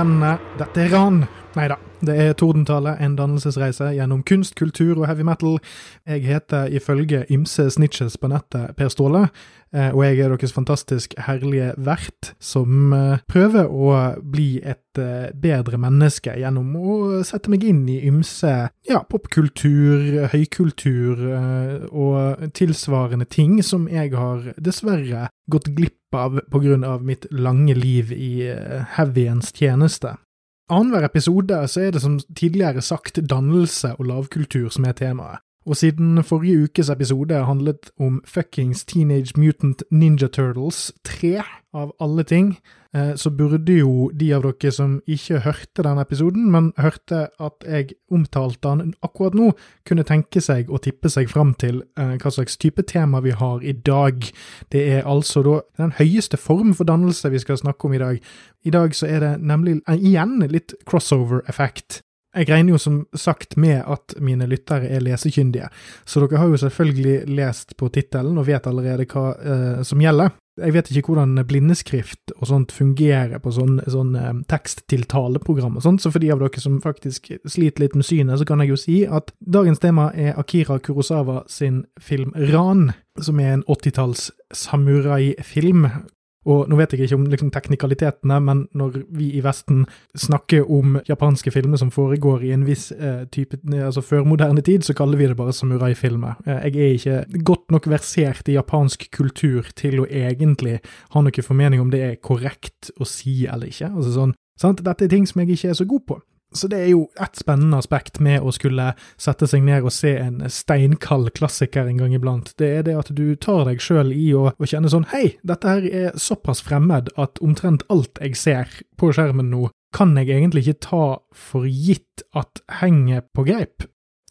Hendene, 0.00 0.38
dette 0.56 0.80
er 0.80 0.94
ran! 0.94 1.26
Nei 1.58 1.66
da, 1.66 1.80
det 2.06 2.14
er 2.14 2.34
Tordentale, 2.38 2.92
en 3.02 3.16
dannelsesreise 3.18 3.88
gjennom 3.96 4.20
kunst, 4.26 4.54
kultur 4.54 5.00
og 5.00 5.08
heavy 5.08 5.24
metal. 5.26 5.56
Jeg 6.06 6.22
heter 6.28 6.70
ifølge 6.70 7.24
ymse 7.26 7.66
snitches 7.74 8.14
på 8.22 8.30
nettet 8.30 8.76
Per 8.78 8.92
Ståle, 8.92 9.24
eh, 9.74 9.88
og 9.90 10.04
jeg 10.04 10.20
er 10.20 10.30
deres 10.30 10.54
fantastisk 10.54 11.16
herlige 11.26 11.72
vert 11.74 12.30
som 12.38 12.94
eh, 12.94 13.18
prøver 13.26 13.66
å 13.66 13.96
bli 14.22 14.60
et 14.62 15.02
eh, 15.02 15.34
bedre 15.34 15.82
menneske 15.82 16.36
gjennom 16.38 16.70
å 16.78 17.00
sette 17.26 17.50
meg 17.50 17.66
inn 17.66 17.82
i 17.90 17.98
ymse 18.06 18.54
ja, 18.86 19.02
popkultur, 19.10 20.30
høykultur 20.30 21.26
og 21.90 22.48
tilsvarende 22.54 23.26
ting 23.26 23.58
som 23.66 23.90
jeg 23.90 24.14
har 24.14 24.52
dessverre 24.54 25.26
gått 25.50 25.74
glipp 25.74 26.14
av 26.14 26.38
av 26.46 27.04
mitt 27.06 27.26
lange 27.30 27.74
liv 27.74 28.14
i 28.14 28.50
heavyens 28.96 29.50
tjeneste. 29.54 30.14
Annenhver 30.70 31.04
episode 31.04 31.56
så 31.68 31.86
er 31.88 31.94
det 31.94 32.02
som 32.02 32.20
tidligere 32.38 32.82
sagt 32.82 33.18
dannelse 33.30 33.96
og 33.98 34.06
lavkultur 34.06 34.68
som 34.70 34.86
er 34.86 34.94
temaet. 34.94 35.42
Og 35.66 35.76
siden 35.76 36.22
forrige 36.24 36.64
ukes 36.64 36.88
episode 36.88 37.44
handlet 37.44 37.90
om 38.00 38.22
fuckings 38.24 38.84
Teenage 38.84 39.36
Mutant 39.36 39.82
Ninja 39.90 40.28
Turtles 40.32 40.92
3, 41.04 41.42
av 41.72 41.92
alle 42.00 42.24
ting, 42.24 42.58
eh, 42.94 43.14
så 43.14 43.30
burde 43.30 43.76
jo 43.78 44.10
de 44.14 44.32
av 44.34 44.42
dere 44.42 44.72
som 44.74 44.96
ikke 45.06 45.42
hørte 45.44 45.84
den 45.86 46.00
episoden, 46.02 46.48
men 46.50 46.72
hørte 46.78 47.28
at 47.38 47.66
jeg 47.66 47.94
omtalte 48.10 48.72
den 48.80 48.94
akkurat 49.06 49.36
nå, 49.38 49.52
kunne 49.86 50.06
tenke 50.06 50.42
seg 50.42 50.70
å 50.70 50.80
tippe 50.82 51.10
seg 51.12 51.30
fram 51.30 51.54
til 51.54 51.84
eh, 51.98 52.16
hva 52.18 52.34
slags 52.34 52.58
type 52.58 52.82
tema 52.90 53.22
vi 53.22 53.30
har 53.30 53.62
i 53.62 53.72
dag. 53.72 54.26
Det 54.72 54.84
er 54.96 55.06
altså 55.06 55.44
da 55.46 55.60
den 55.78 55.94
høyeste 56.00 56.40
form 56.40 56.74
for 56.74 56.88
dannelse 56.88 57.30
vi 57.30 57.42
skal 57.42 57.60
snakke 57.60 57.86
om 57.86 57.94
i 57.94 58.02
dag. 58.02 58.20
I 58.66 58.74
dag 58.74 58.94
så 58.94 59.06
er 59.06 59.22
det 59.22 59.34
nemlig 59.40 59.80
eh, 59.86 60.00
igjen 60.10 60.40
litt 60.50 60.74
crossover-effekt. 60.90 62.02
Jeg 62.36 62.46
regner 62.46 62.76
jo 62.76 62.78
som 62.78 63.00
sagt 63.16 63.56
med 63.58 63.80
at 63.90 64.14
mine 64.22 64.46
lyttere 64.46 64.86
er 64.86 65.02
lesekyndige, 65.02 65.66
så 66.06 66.22
dere 66.22 66.38
har 66.38 66.52
jo 66.52 66.60
selvfølgelig 66.62 67.16
lest 67.26 67.74
på 67.80 67.88
tittelen 67.90 68.38
og 68.38 68.46
vet 68.46 68.68
allerede 68.70 69.08
hva 69.10 69.32
eh, 69.34 69.80
som 69.86 70.02
gjelder. 70.02 70.30
Jeg 70.60 70.74
vet 70.76 70.90
ikke 70.92 71.14
hvordan 71.14 71.40
blindeskrift 71.48 72.34
og 72.36 72.46
sånt 72.50 72.74
fungerer 72.74 73.40
på 73.42 73.50
sånn, 73.54 73.80
sånn 73.90 74.14
eh, 74.18 74.30
tekst-til-tale-program 74.50 75.80
og 75.80 75.86
sånt, 75.86 76.04
så 76.04 76.12
for 76.14 76.22
de 76.22 76.30
av 76.30 76.42
dere 76.42 76.62
som 76.62 76.78
faktisk 76.84 77.32
sliter 77.50 77.86
litt 77.86 77.98
med 77.98 78.06
synet, 78.06 78.38
så 78.38 78.46
kan 78.46 78.62
jeg 78.62 78.74
jo 78.74 78.78
si 78.78 79.00
at 79.10 79.34
dagens 79.40 79.82
tema 79.82 80.10
er 80.14 80.38
Akira 80.38 80.78
Kurosawa 80.78 81.42
sin 81.50 81.82
film 81.98 82.30
Ran, 82.52 82.92
som 83.18 83.42
er 83.42 83.56
en 83.56 83.66
80-talls 83.66 84.30
samurai-film 84.54 85.88
og 86.48 86.70
nå 86.70 86.76
vet 86.78 86.94
jeg 86.94 87.04
ikke 87.04 87.18
om 87.18 87.26
liksom, 87.28 87.50
teknikalitetene, 87.52 88.38
men 88.40 88.62
når 88.76 89.02
vi 89.16 89.30
i 89.36 89.42
Vesten 89.44 89.82
snakker 90.16 90.64
om 90.72 90.96
japanske 91.08 91.52
filmer 91.52 91.80
som 91.80 91.92
foregår 91.92 92.46
i 92.48 92.54
en 92.54 92.64
viss 92.64 92.88
eh, 92.96 93.26
type 93.32 93.58
altså 93.76 94.00
førmoderne 94.04 94.64
tid, 94.64 94.86
så 94.86 94.96
kaller 94.96 95.20
vi 95.20 95.28
det 95.28 95.36
bare 95.36 95.52
samuraifilmer. 95.56 96.40
Eh, 96.46 96.70
jeg 96.70 96.80
er 96.80 96.96
ikke 96.96 97.44
godt 97.52 97.76
nok 97.76 97.90
versert 97.92 98.48
i 98.48 98.56
japansk 98.56 99.10
kultur 99.12 99.68
til 99.76 100.00
å 100.00 100.08
egentlig 100.08 100.78
ha 101.12 101.24
noe 101.24 101.44
formening 101.44 101.84
om 101.84 101.92
det 101.92 102.02
er 102.06 102.20
korrekt 102.24 102.92
å 102.96 103.08
si 103.08 103.44
eller 103.44 103.68
ikke. 103.68 103.92
Altså 103.92 104.16
sånn, 104.16 104.34
sant? 104.60 104.80
Dette 104.86 105.04
er 105.04 105.12
ting 105.12 105.28
som 105.28 105.44
jeg 105.44 105.58
ikke 105.58 105.74
er 105.74 105.80
så 105.82 105.88
god 105.88 106.06
på. 106.08 106.20
Så 106.52 106.66
det 106.70 106.80
er 106.82 106.88
jo 106.90 107.04
et 107.22 107.38
spennende 107.38 107.78
aspekt 107.78 108.18
med 108.22 108.42
å 108.42 108.52
skulle 108.54 108.90
sette 109.20 109.46
seg 109.50 109.62
ned 109.66 109.86
og 109.86 109.94
se 109.94 110.16
en 110.18 110.42
steinkald 110.50 111.30
klassiker 111.38 111.86
en 111.86 112.00
gang 112.00 112.14
iblant. 112.16 112.50
Det 112.58 112.70
er 112.78 112.86
det 112.86 112.96
at 112.98 113.12
du 113.14 113.36
tar 113.38 113.66
deg 113.68 113.82
sjøl 113.82 114.10
i 114.14 114.32
å, 114.34 114.50
å 114.50 114.70
kjenne 114.70 114.90
sånn 114.90 115.06
Hei, 115.12 115.36
dette 115.46 115.70
her 115.70 115.86
er 115.86 116.18
såpass 116.18 116.62
fremmed 116.66 117.12
at 117.20 117.38
omtrent 117.44 117.86
alt 117.92 118.18
jeg 118.22 118.38
ser 118.38 118.80
på 118.98 119.12
skjermen 119.14 119.50
nå, 119.52 119.68
kan 119.94 120.14
jeg 120.18 120.30
egentlig 120.30 120.66
ikke 120.66 120.86
ta 120.90 121.04
for 121.34 121.66
gitt 121.66 122.26
at 122.36 122.62
henger 122.80 123.24
på 123.34 123.46
greip. 123.46 123.86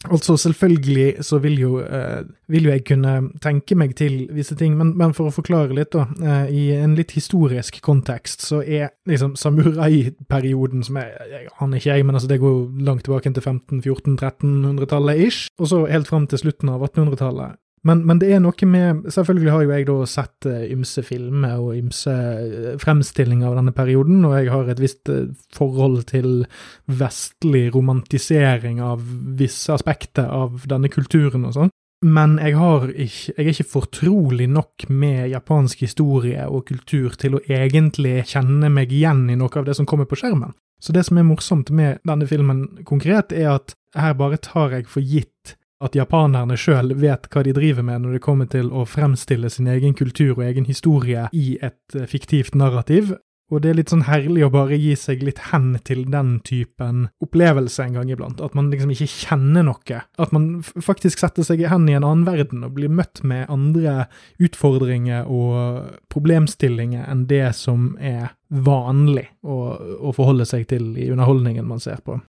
Altså, 0.07 0.37
selvfølgelig 0.37 1.23
så 1.27 1.37
vil 1.43 1.59
jo, 1.59 1.79
eh, 1.79 2.23
vil 2.47 2.63
jo, 2.63 2.71
jeg 2.71 2.85
kunne 2.87 3.31
tenke 3.43 3.75
meg 3.75 3.97
til 3.99 4.29
visse 4.31 4.55
ting, 4.55 4.77
men, 4.77 4.93
men 4.97 5.11
for 5.13 5.27
å 5.27 5.33
forklare 5.35 5.75
litt, 5.75 5.91
da. 5.91 6.05
Eh, 6.23 6.53
I 6.55 6.61
en 6.79 6.95
litt 6.95 7.11
historisk 7.17 7.81
kontekst 7.83 8.45
så 8.47 8.61
er 8.63 8.93
liksom 9.09 9.35
samurai-perioden 9.35 10.85
som 10.87 11.01
er 11.01 11.11
jeg 11.27 11.49
aner 11.59 11.81
ikke 11.81 11.91
jeg, 11.91 12.05
men 12.07 12.15
altså 12.15 12.31
det 12.31 12.39
går 12.39 12.61
langt 12.87 13.03
tilbake 13.03 13.33
til 13.35 13.43
15-14-1300-tallet 13.43 15.25
ish, 15.27 15.49
og 15.59 15.67
så 15.67 15.81
helt 15.91 16.07
fram 16.07 16.29
til 16.31 16.45
slutten 16.45 16.71
av 16.71 16.87
1800-tallet. 16.87 17.59
Men, 17.87 18.01
men, 18.03 18.19
det 18.19 18.33
er 18.35 18.41
noe 18.43 18.67
med 18.67 19.05
Selvfølgelig 19.13 19.51
har 19.53 19.63
jo 19.63 19.71
jeg 19.71 19.87
da 19.87 19.97
sett 20.09 20.47
uh, 20.49 20.63
ymse 20.67 21.03
filmer 21.07 21.61
og 21.63 21.77
ymse 21.77 22.11
uh, 22.11 22.73
fremstillinger 22.81 23.47
av 23.47 23.59
denne 23.61 23.73
perioden, 23.75 24.23
og 24.27 24.35
jeg 24.35 24.51
har 24.51 24.71
et 24.71 24.81
visst 24.83 25.11
uh, 25.11 25.29
forhold 25.55 26.03
til 26.11 26.43
vestlig 26.91 27.69
romantisering 27.75 28.81
av 28.83 29.03
visse 29.39 29.71
aspekter 29.73 30.27
av 30.27 30.65
denne 30.69 30.91
kulturen 30.91 31.47
og 31.47 31.55
sånn. 31.55 31.73
Men 32.05 32.37
jeg, 32.39 32.55
ikke, 32.55 33.33
jeg 33.35 33.43
er 33.43 33.51
ikke 33.51 33.71
fortrolig 33.73 34.47
nok 34.47 34.85
med 34.87 35.25
japansk 35.33 35.81
historie 35.83 36.45
og 36.47 36.69
kultur 36.69 37.15
til 37.19 37.35
å 37.35 37.43
egentlig 37.43 38.21
kjenne 38.31 38.71
meg 38.71 38.93
igjen 38.95 39.25
i 39.27 39.35
noe 39.39 39.51
av 39.59 39.67
det 39.67 39.75
som 39.75 39.87
kommer 39.87 40.07
på 40.07 40.19
skjermen. 40.19 40.55
Så 40.79 40.95
det 40.95 41.03
som 41.09 41.19
er 41.19 41.27
morsomt 41.27 41.71
med 41.75 41.99
denne 42.07 42.27
filmen 42.27 42.85
konkret, 42.87 43.35
er 43.35 43.57
at 43.57 43.75
her 43.99 44.15
bare 44.15 44.39
tar 44.39 44.77
jeg 44.77 44.87
for 44.87 45.03
gitt 45.03 45.57
at 45.79 45.95
japanerne 45.95 46.57
sjøl 46.59 46.93
vet 46.99 47.29
hva 47.31 47.43
de 47.45 47.55
driver 47.55 47.85
med 47.87 48.03
når 48.03 48.17
det 48.17 48.25
kommer 48.25 48.49
til 48.51 48.71
å 48.75 48.85
fremstille 48.87 49.49
sin 49.51 49.69
egen 49.71 49.95
kultur 49.97 50.35
og 50.35 50.45
egen 50.49 50.67
historie 50.67 51.29
i 51.35 51.55
et 51.61 51.95
eh, 51.95 52.07
fiktivt 52.09 52.57
narrativ. 52.59 53.15
Og 53.49 53.63
det 53.63 53.71
er 53.71 53.77
litt 53.79 53.89
sånn 53.89 54.05
herlig 54.05 54.43
å 54.45 54.51
bare 54.53 54.77
gi 54.77 54.91
seg 54.99 55.23
litt 55.25 55.39
hen 55.49 55.71
til 55.81 56.03
den 56.13 56.35
typen 56.45 57.07
opplevelse 57.23 57.81
en 57.81 57.95
gang 57.97 58.11
iblant. 58.13 58.43
At 58.45 58.53
man 58.53 58.69
liksom 58.69 58.91
ikke 58.93 59.07
kjenner 59.09 59.65
noe. 59.65 60.01
At 60.21 60.35
man 60.35 60.61
faktisk 60.61 61.23
setter 61.23 61.47
seg 61.47 61.63
hen 61.71 61.87
i 61.89 61.95
en 61.97 62.05
annen 62.05 62.27
verden 62.27 62.67
og 62.67 62.75
blir 62.77 62.93
møtt 62.93 63.23
med 63.25 63.49
andre 63.49 64.05
utfordringer 64.37 65.25
og 65.25 65.95
problemstillinger 66.13 67.09
enn 67.09 67.25
det 67.31 67.47
som 67.57 67.95
er 67.97 68.35
vanlig 68.53 69.25
å, 69.41 69.79
å 69.97 70.13
forholde 70.13 70.45
seg 70.49 70.69
til 70.69 70.91
i 70.97 71.09
underholdningen 71.09 71.65
man 71.65 71.81
ser 71.81 72.05
på 72.05 72.19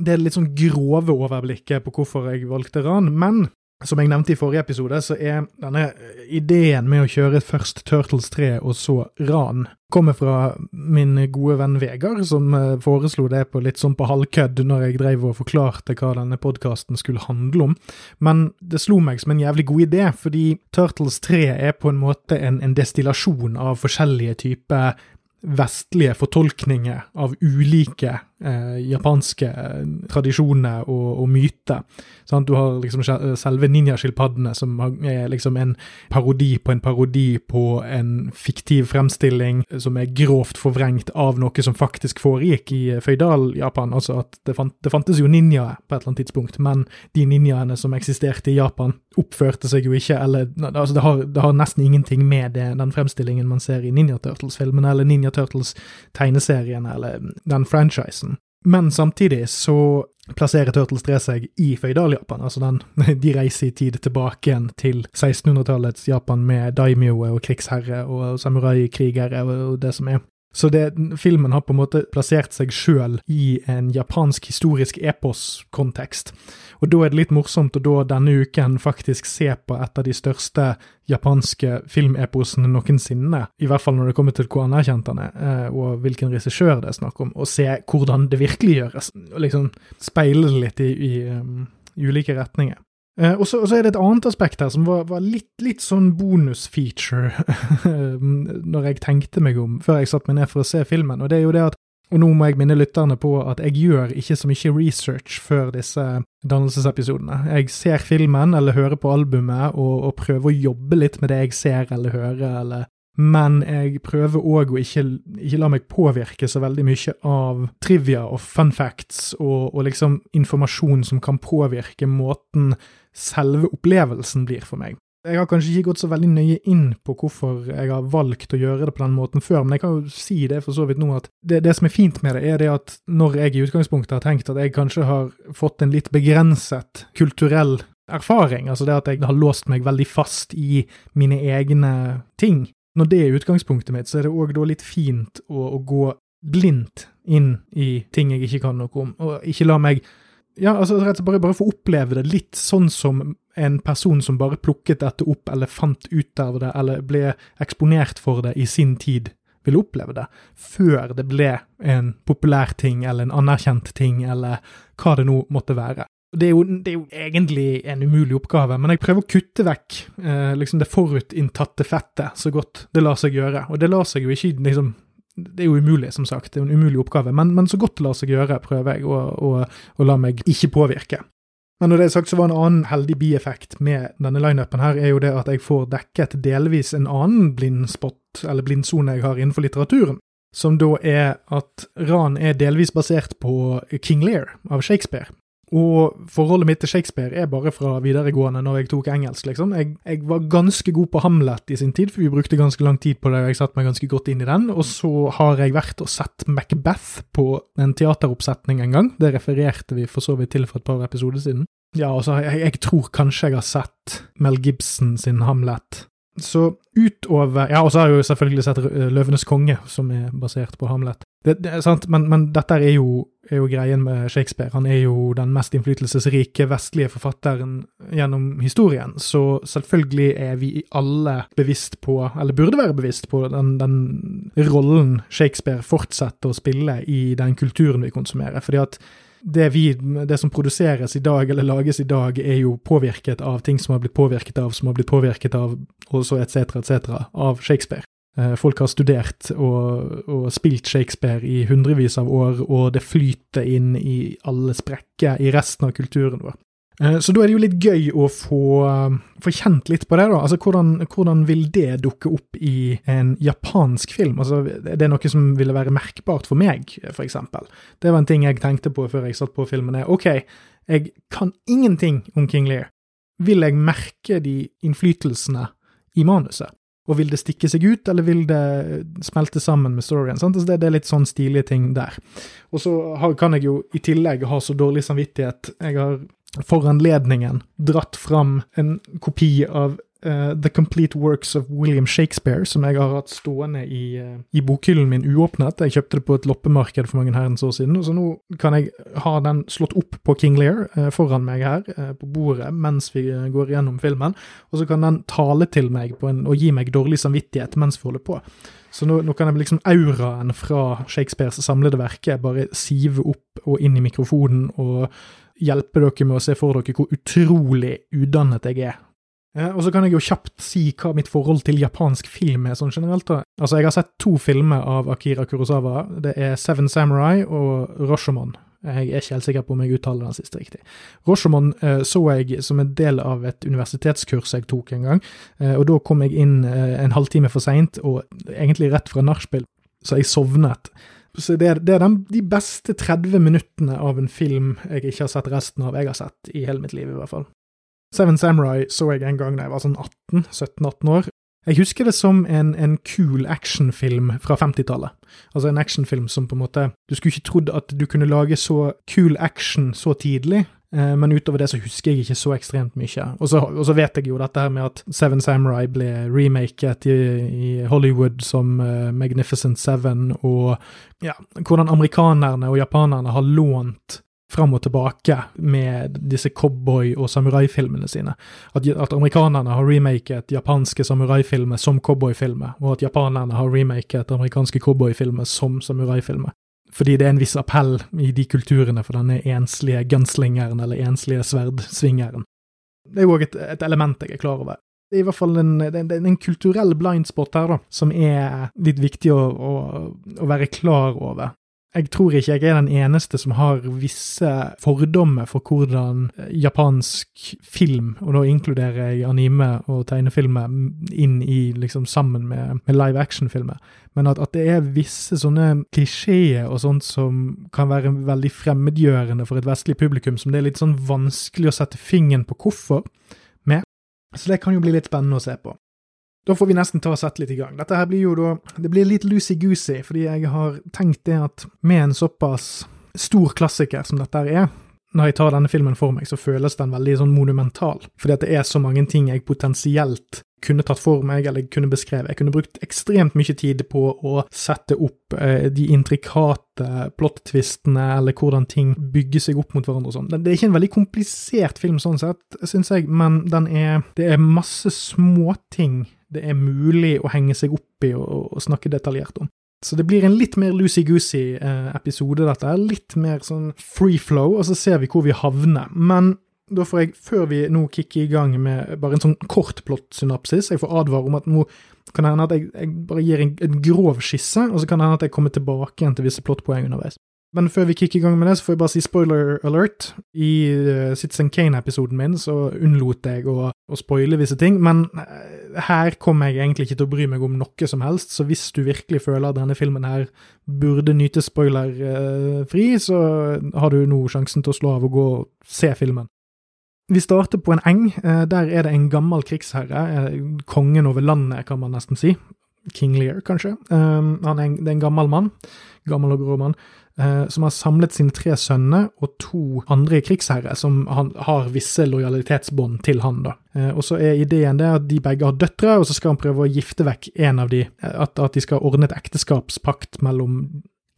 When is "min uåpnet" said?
295.10-295.82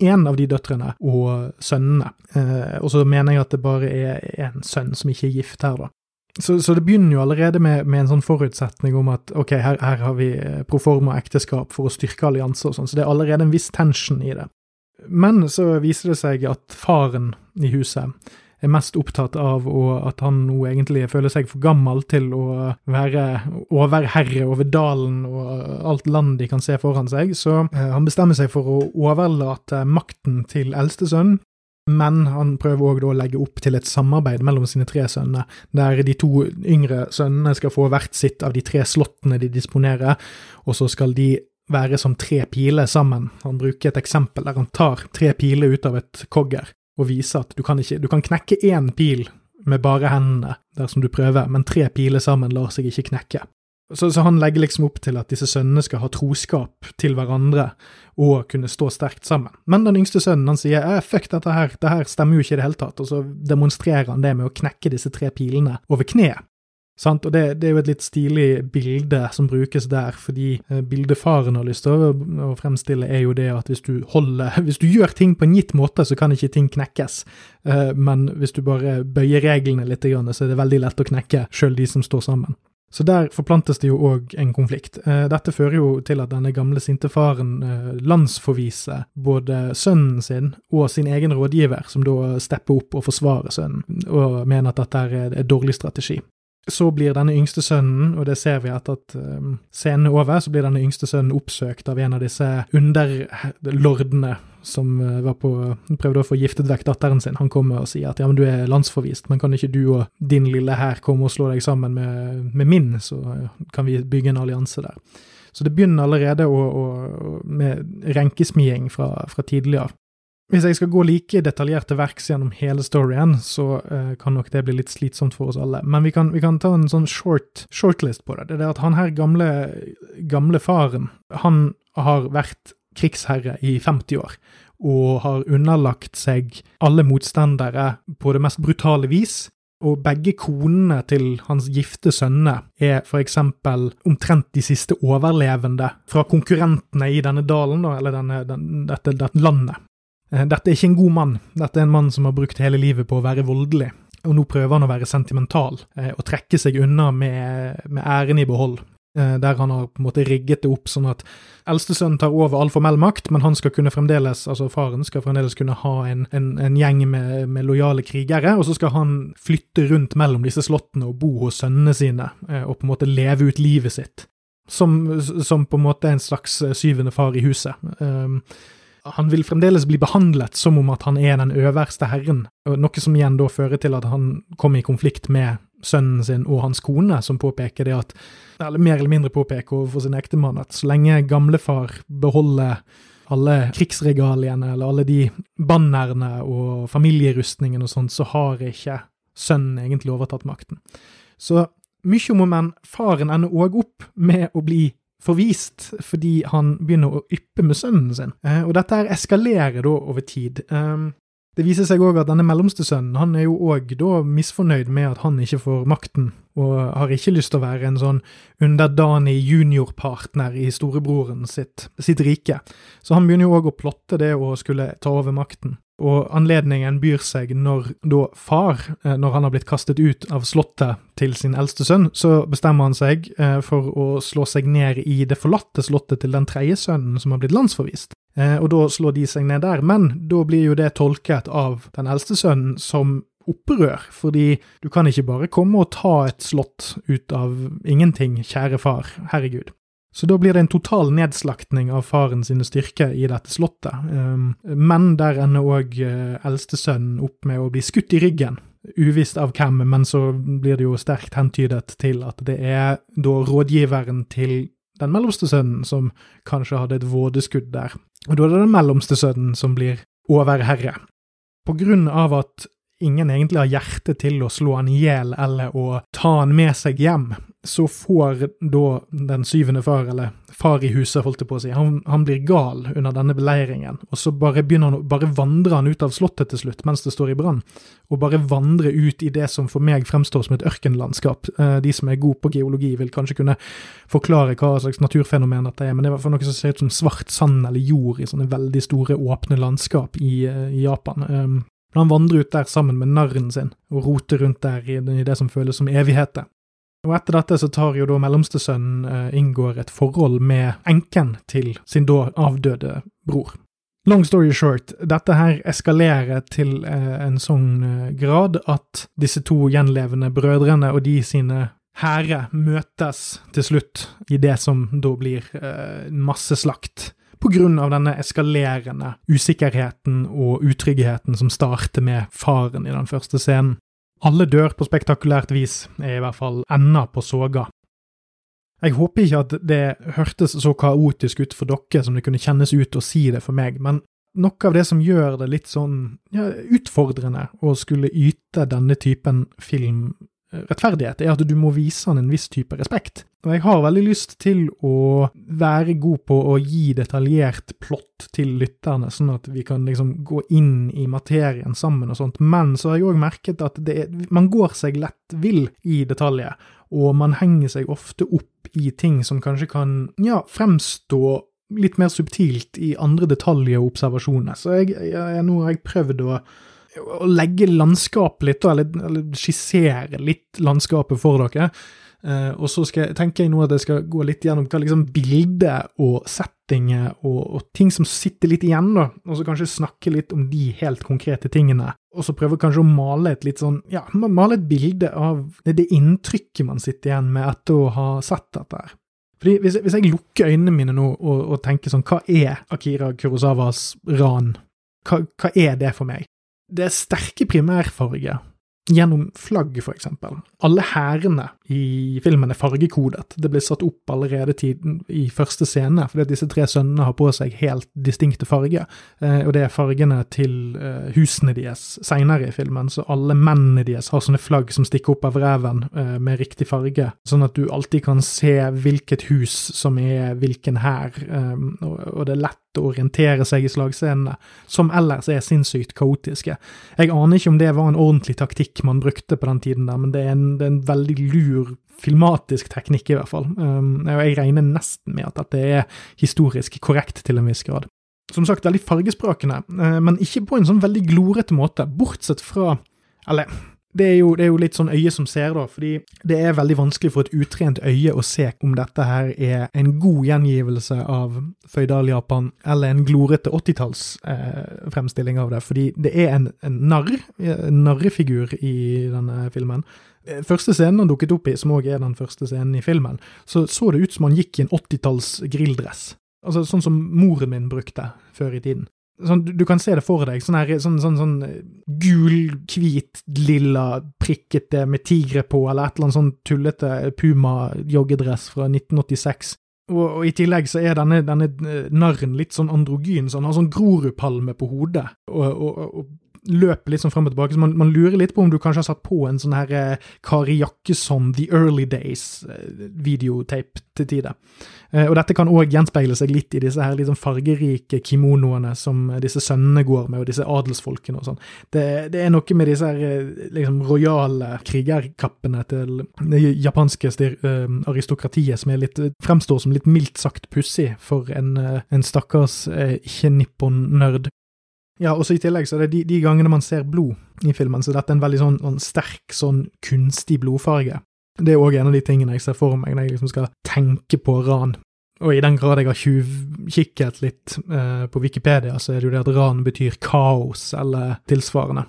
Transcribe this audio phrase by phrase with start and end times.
[0.04, 2.12] en av de døtrene og sønnene.
[2.36, 5.64] Eh, og så mener jeg at det bare er en sønn som ikke er gift
[5.66, 5.92] her, da.
[6.36, 9.78] Så, så det begynner jo allerede med, med, en sånn forutsetning om at ok, her,
[9.80, 10.34] her har vi
[10.68, 14.20] proforma ekteskap for å styrke allianser og sånn, så det er allerede en viss tension
[14.20, 14.44] i det.
[15.08, 18.34] Men så viser det seg at faren i huset
[18.64, 19.66] er mest opptatt av
[20.08, 23.24] at han nå egentlig føler seg for gammel til å være
[23.68, 25.50] overherre over dalen og
[25.92, 29.84] alt land de kan se foran seg, så eh, han bestemmer seg for å overlate
[29.84, 31.40] makten til eldstesønnen.
[31.86, 36.00] Men han prøver òg å legge opp til et samarbeid mellom sine tre sønner, der
[36.02, 40.18] de to yngre sønnene skal få hvert sitt av de tre slottene de disponerer,
[40.66, 41.36] og så skal de
[41.72, 43.30] være som tre piler sammen.
[43.42, 47.44] Han bruker et eksempel der han tar tre piler ut av et kogger og viser
[47.44, 49.26] at du kan, ikke, du kan knekke én pil
[49.66, 53.42] med bare hendene dersom du prøver, men tre piler sammen lar seg ikke knekke.
[53.94, 57.68] Så, så, han legger liksom opp til at disse sønnene skal ha troskap til hverandre
[58.18, 59.52] og kunne stå sterkt sammen.
[59.70, 62.56] Men den yngste sønnen han sier eh, fuck dette her, det her stemmer jo ikke
[62.56, 65.78] i det hele tatt, og så demonstrerer han det med å knekke disse tre pilene
[65.92, 66.42] over kneet.
[66.96, 67.26] Sant?
[67.28, 71.20] Og det, det, er jo et litt stilig bilde som brukes der, fordi eh, bildet
[71.20, 74.86] faren har lyst til å, fremstille, er jo det at hvis du holder Hvis du
[74.88, 77.24] gjør ting på en gitt måte, så kan ikke ting knekkes.
[77.68, 81.42] Eh, men hvis du bare bøyer reglene litt, så er det veldig lett å knekke
[81.52, 82.56] sjøl de som står sammen.
[82.92, 84.96] Så der forplantes det jo òg en konflikt.
[85.04, 87.58] Eh, dette fører jo til at denne gamle sinte faren
[88.00, 93.84] landsforviser både sønnen sin og sin egen rådgiver, som da stepper opp og forsvarer sønnen,
[94.08, 95.04] og mener at dette
[95.36, 96.16] er dårlig strategi.
[96.68, 100.40] Så blir denne yngste sønnen, og det ser vi etter at um, scenen er over,
[100.42, 104.32] så blir denne yngste sønnen oppsøkt av en av disse underlordene
[104.66, 105.50] som var på,
[105.94, 107.36] prøvde å få giftet vekk datteren sin.
[107.38, 110.08] Han kommer og sier at ja, men du er landsforvist, men kan ikke du og
[110.18, 113.20] din lille hær komme og slå deg sammen med, med min, så
[113.74, 114.98] kan vi bygge en allianse der.
[115.56, 119.94] Så det begynner allerede å, å, med renkesmiing fra, fra tidligere.
[120.52, 124.52] Hvis jeg skal gå like detaljert til verks gjennom hele storyen, så uh, kan nok
[124.54, 125.80] det bli litt slitsomt for oss alle.
[125.82, 128.52] Men vi kan, vi kan ta en sånn short, shortlist på det.
[128.52, 129.48] Det er at han her gamle,
[130.30, 131.10] gamle faren,
[131.42, 134.38] han har vært krigsherre i 50 år.
[134.86, 139.48] Og har underlagt seg alle motstandere på det mest brutale vis.
[139.84, 146.24] Og begge konene til hans gifte sønner er for eksempel omtrent de siste overlevende fra
[146.28, 149.82] konkurrentene i denne dalen, eller denne, den, dette, dette landet.
[150.32, 152.80] Eh, dette er ikke en god mann, dette er en mann som har brukt hele
[152.80, 153.92] livet på å være voldelig,
[154.26, 158.42] og nå prøver han å være sentimental eh, og trekke seg unna med, med æren
[158.42, 158.80] i behold.
[159.16, 161.22] Eh, der han har på en måte rigget det opp sånn at
[161.70, 165.56] eldstesønnen tar over all formell makt, men han skal kunne fremdeles, altså faren skal fremdeles
[165.56, 169.86] kunne ha en, en, en gjeng med, med, lojale krigere, og så skal han flytte
[169.92, 172.32] rundt mellom disse slottene og bo hos sønnene sine,
[172.66, 174.26] og på en måte leve ut livet sitt.
[174.68, 177.78] Som, som på en måte en slags syvende far i huset.
[179.14, 183.14] Han vil fremdeles bli behandlet som om at han er den øverste herren, noe som
[183.14, 187.20] igjen da fører til at han kommer i konflikt med sønnen sin og hans kone,
[187.22, 188.14] som påpeker det at,
[188.58, 192.80] eller mer eller mindre påpeker overfor sin ektemann, at så lenge gamlefar beholder
[193.32, 195.20] alle krigsregaliene eller alle de
[195.58, 199.00] bannerne og familierustningen og sånt, så har ikke
[199.36, 200.80] sønnen egentlig overtatt makten.
[201.38, 201.66] Så
[202.06, 204.88] mye om men faren ender òg opp med å bli
[205.22, 208.34] forvist fordi han begynner å yppe med sønnen sin.
[208.46, 210.62] Eh, og dette her eskalerer da over tid.
[210.70, 211.14] Um,
[211.56, 215.14] det viser seg òg at denne mellomste sønnen han er jo òg da misfornøyd med
[215.14, 216.28] at han ikke får makten,
[216.60, 218.18] og har ikke lyst til å være en sånn
[218.64, 222.60] underdanig juniorpartner i storebroren sitt, sitt rike.
[223.00, 225.78] Så han begynner jo òg å plotte det å skulle ta over makten.
[225.96, 230.44] Og anledningen byr seg når da far, eh, når han har blitt kastet ut av
[230.44, 235.00] slottet til sin eldste sønn, så bestemmer han seg eh, for å slå seg ned
[235.06, 238.12] i det forlatte slottet til den tredje sønnen som har blitt landsforvist.
[238.36, 239.80] Eh, og da slår de seg ned der.
[239.80, 245.06] Men da blir jo det tolket av den eldste sønnen som opprør, fordi du kan
[245.06, 247.54] ikke bare komme og ta et slott ut av
[247.86, 249.70] ingenting, kjære far, herregud.
[250.16, 253.92] Så da blir det en total nedslaktning av faren sine styrker i dette slottet.
[253.92, 258.56] Ehm, men der ender òg eh, eldstesønnen opp med å bli skutt i ryggen.
[258.96, 263.34] Uvisst av hvem, men så blir det jo sterkt hentydet til at det er da
[263.44, 266.08] rådgiveren til den mellomste sønnen som
[266.48, 267.92] kanskje hadde et vådeskudd der.
[268.30, 270.00] Og da er det den mellomste sønnen som blir
[270.32, 270.94] overherre.
[271.66, 272.70] På grunn av at
[273.04, 276.72] ingen egentlig har hjerte til å slå han i hjel eller å ta han med
[276.78, 277.34] seg hjem,
[277.66, 281.72] så får da den syvende far, eller far i huset, holdt jeg på å si,
[281.74, 286.02] han, han blir gal under denne beleiringen, og så bare han, bare vandrer han ut
[286.02, 287.60] av slottet til slutt mens det står i brann,
[288.08, 291.50] og bare vandrer ut i det som for meg fremstår som et ørkenlandskap.
[291.58, 293.58] Eh, de som er gode på geologi, vil kanskje kunne
[294.12, 296.74] forklare hva slags naturfenomen dette er, men det er i hvert fall noe som ser
[296.74, 300.86] ut som svart sand eller jord i sånne veldig store, åpne landskap i, eh, i
[300.86, 301.26] Japan.
[301.28, 301.64] Um,
[301.96, 305.48] han vandrer ut der sammen med narren sin, og roter rundt der i det som
[305.48, 306.44] føles som evigheter.
[307.06, 311.76] Og etter dette så tar jo da mellomstesønnen uh, inngår et forhold med enken til
[311.86, 313.54] sin da avdøde bror.
[314.06, 319.70] Long story short, dette her eskalerer til uh, en sånn uh, grad at disse to
[319.72, 325.46] gjenlevende brødrene og de sine hære møtes til slutt i det som da blir
[326.12, 333.08] masseslakt på grunn av denne eskalerende usikkerheten og utryggheten som starter med faren i den
[333.08, 333.78] første scenen.
[334.24, 337.66] Alle dør på spektakulært vis, er i hvert fall enda på soga.
[338.84, 339.82] Jeg håper ikke at det
[340.16, 343.56] hørtes så kaotisk ut for dere som det kunne kjennes ut å si det for
[343.56, 344.02] meg, men
[344.36, 349.46] noe av det som gjør det litt sånn ja, utfordrende å skulle yte denne typen
[349.62, 350.10] film
[350.68, 353.24] rettferdighet, er at du må vise han en viss type respekt.
[353.46, 358.56] Og jeg har veldig lyst til å være god på å gi detaljert plott til
[358.60, 362.90] lytterne, sånn at vi kan liksom gå inn i materien sammen og sånt, men så
[362.90, 366.56] har jeg òg merket at er, man går seg lett vill i detaljer,
[366.96, 371.22] og man henger seg ofte opp i ting som kanskje kan ja, fremstå
[371.74, 374.58] litt mer subtilt i andre detaljer og observasjoner.
[374.58, 376.40] Så jeg, jeg, nå har jeg prøvd å
[377.00, 381.70] å legge landskapet litt, eller, eller, skissere litt landskapet for dere.
[382.26, 385.04] Uh, og så skal, tenker jeg nå at jeg skal gå litt gjennom hva liksom
[385.14, 390.10] bildet og settinger og, og, ting som sitter litt igjen, da, og så kanskje snakke
[390.10, 391.92] litt om de helt konkrete tingene.
[392.16, 395.76] Og så prøve kanskje å male et litt sånn, ja, male et bilde av det,
[395.78, 398.96] det inntrykket man sitter igjen med etter å ha sett dette her.
[399.36, 403.12] Fordi hvis, hvis jeg lukker øynene mine nå og, og, tenker sånn, hva er Akira
[403.14, 404.54] Kurosawas ran?
[405.06, 406.24] Hva, hva er det for meg?
[406.66, 408.42] Det er sterke primærfarger
[408.90, 410.38] gjennom flagg, for eksempel.
[410.66, 413.36] Alle hærene i filmen er fargekodet.
[413.38, 417.28] Det blir satt opp allerede tiden i første scene, fordi disse tre sønnene har på
[417.34, 418.86] seg helt distinkte farger.
[419.22, 423.86] Eh, og det er fargene til eh, husene deres seinere i filmen, så alle mennene
[423.86, 427.58] deres har sånne flagg som stikker opp av reven eh, med riktig farge, sånn at
[427.58, 431.14] du alltid kan se hvilket hus som er hvilken hær,
[431.86, 434.36] og det er lett å orientere seg i slagscenene,
[434.70, 436.56] som ellers er sinnssykt kaotiske.
[436.98, 440.00] Jeg aner ikke om det var en ordentlig taktikk man brukte på den tiden der,
[440.00, 443.46] men det er en, det er en veldig lur filmatisk teknikk, i hvert fall.
[443.56, 447.88] Um, jeg regner nesten med at dette er historisk korrekt til en viss grad.
[448.34, 452.78] Som sagt, veldig fargesprakende, uh, men ikke på en sånn veldig glorete måte, bortsett fra
[453.26, 453.50] Eller
[453.96, 455.92] det er, jo, det er, jo, litt sånn øye som ser, da, fordi
[456.26, 459.94] det er veldig vanskelig for et utrent øye å se om dette her er en
[460.02, 461.38] god gjengivelse av
[461.72, 465.62] Føydal-Japan, eller en glorete 80-tallsfremstilling eh, av det.
[465.64, 468.76] Fordi det er en, en narr, en narrefigur i
[469.12, 469.86] denne filmen.
[470.26, 473.20] Eh, første scenen han dukket opp i, som òg er den første scenen i filmen,
[473.48, 476.10] så så det ut som han gikk i en 80-talls grilldress.
[476.46, 478.86] Altså sånn som moren min brukte før i tiden.
[479.16, 480.42] Sånn, du, kan se det for deg.
[480.44, 481.60] Sånn, her, sånn, sånn, sånn eh,
[482.02, 488.68] gul, hvit, lilla, prikkete med tigre på, eller et eller annet sånn tullete Puma-joggedress fra
[488.68, 489.54] 1986.
[489.86, 493.48] Og, og, i tillegg så er denne, denne eh, narren litt sånn androgyn, så han
[493.48, 495.06] har sånn Grorudpalme på hodet.
[495.30, 496.10] Og, og, og
[496.48, 498.82] løper litt sånn frem og tilbake, så man, man, lurer litt på om du kanskje
[498.82, 504.36] har satt på en sånn her eh, Kari Jakkesson The Early Days-videotape eh, til tider.
[504.92, 509.08] Eh, og dette kan òg gjenspeile seg litt i disse her sånn fargerike kimonoene som
[509.22, 511.40] disse sønnene går med, og disse adelsfolkene og sånn.
[511.72, 517.66] Det, det, er noe med disse her eh, liksom rojale krigerkappene til det japanske uh,
[517.90, 524.30] aristokratiet som litt, fremstår som litt mildt sagt pussig for en, en stakkars ikke-nippon-nerd.
[525.02, 527.52] Ja, og så i tillegg så er det de, de, gangene man ser blod i
[527.56, 531.02] filmen, så dette er en veldig sånn, sånn sterk, sånn kunstig blodfarge.
[531.36, 533.50] Det er òg en av de tingene jeg ser for meg når jeg liksom skal
[533.66, 534.78] tenke på ran.
[535.24, 539.12] Og i den grad jeg har tjuvkikket litt eh, på Wikipedia, så er det jo
[539.14, 541.86] det at ran betyr kaos, eller tilsvarende.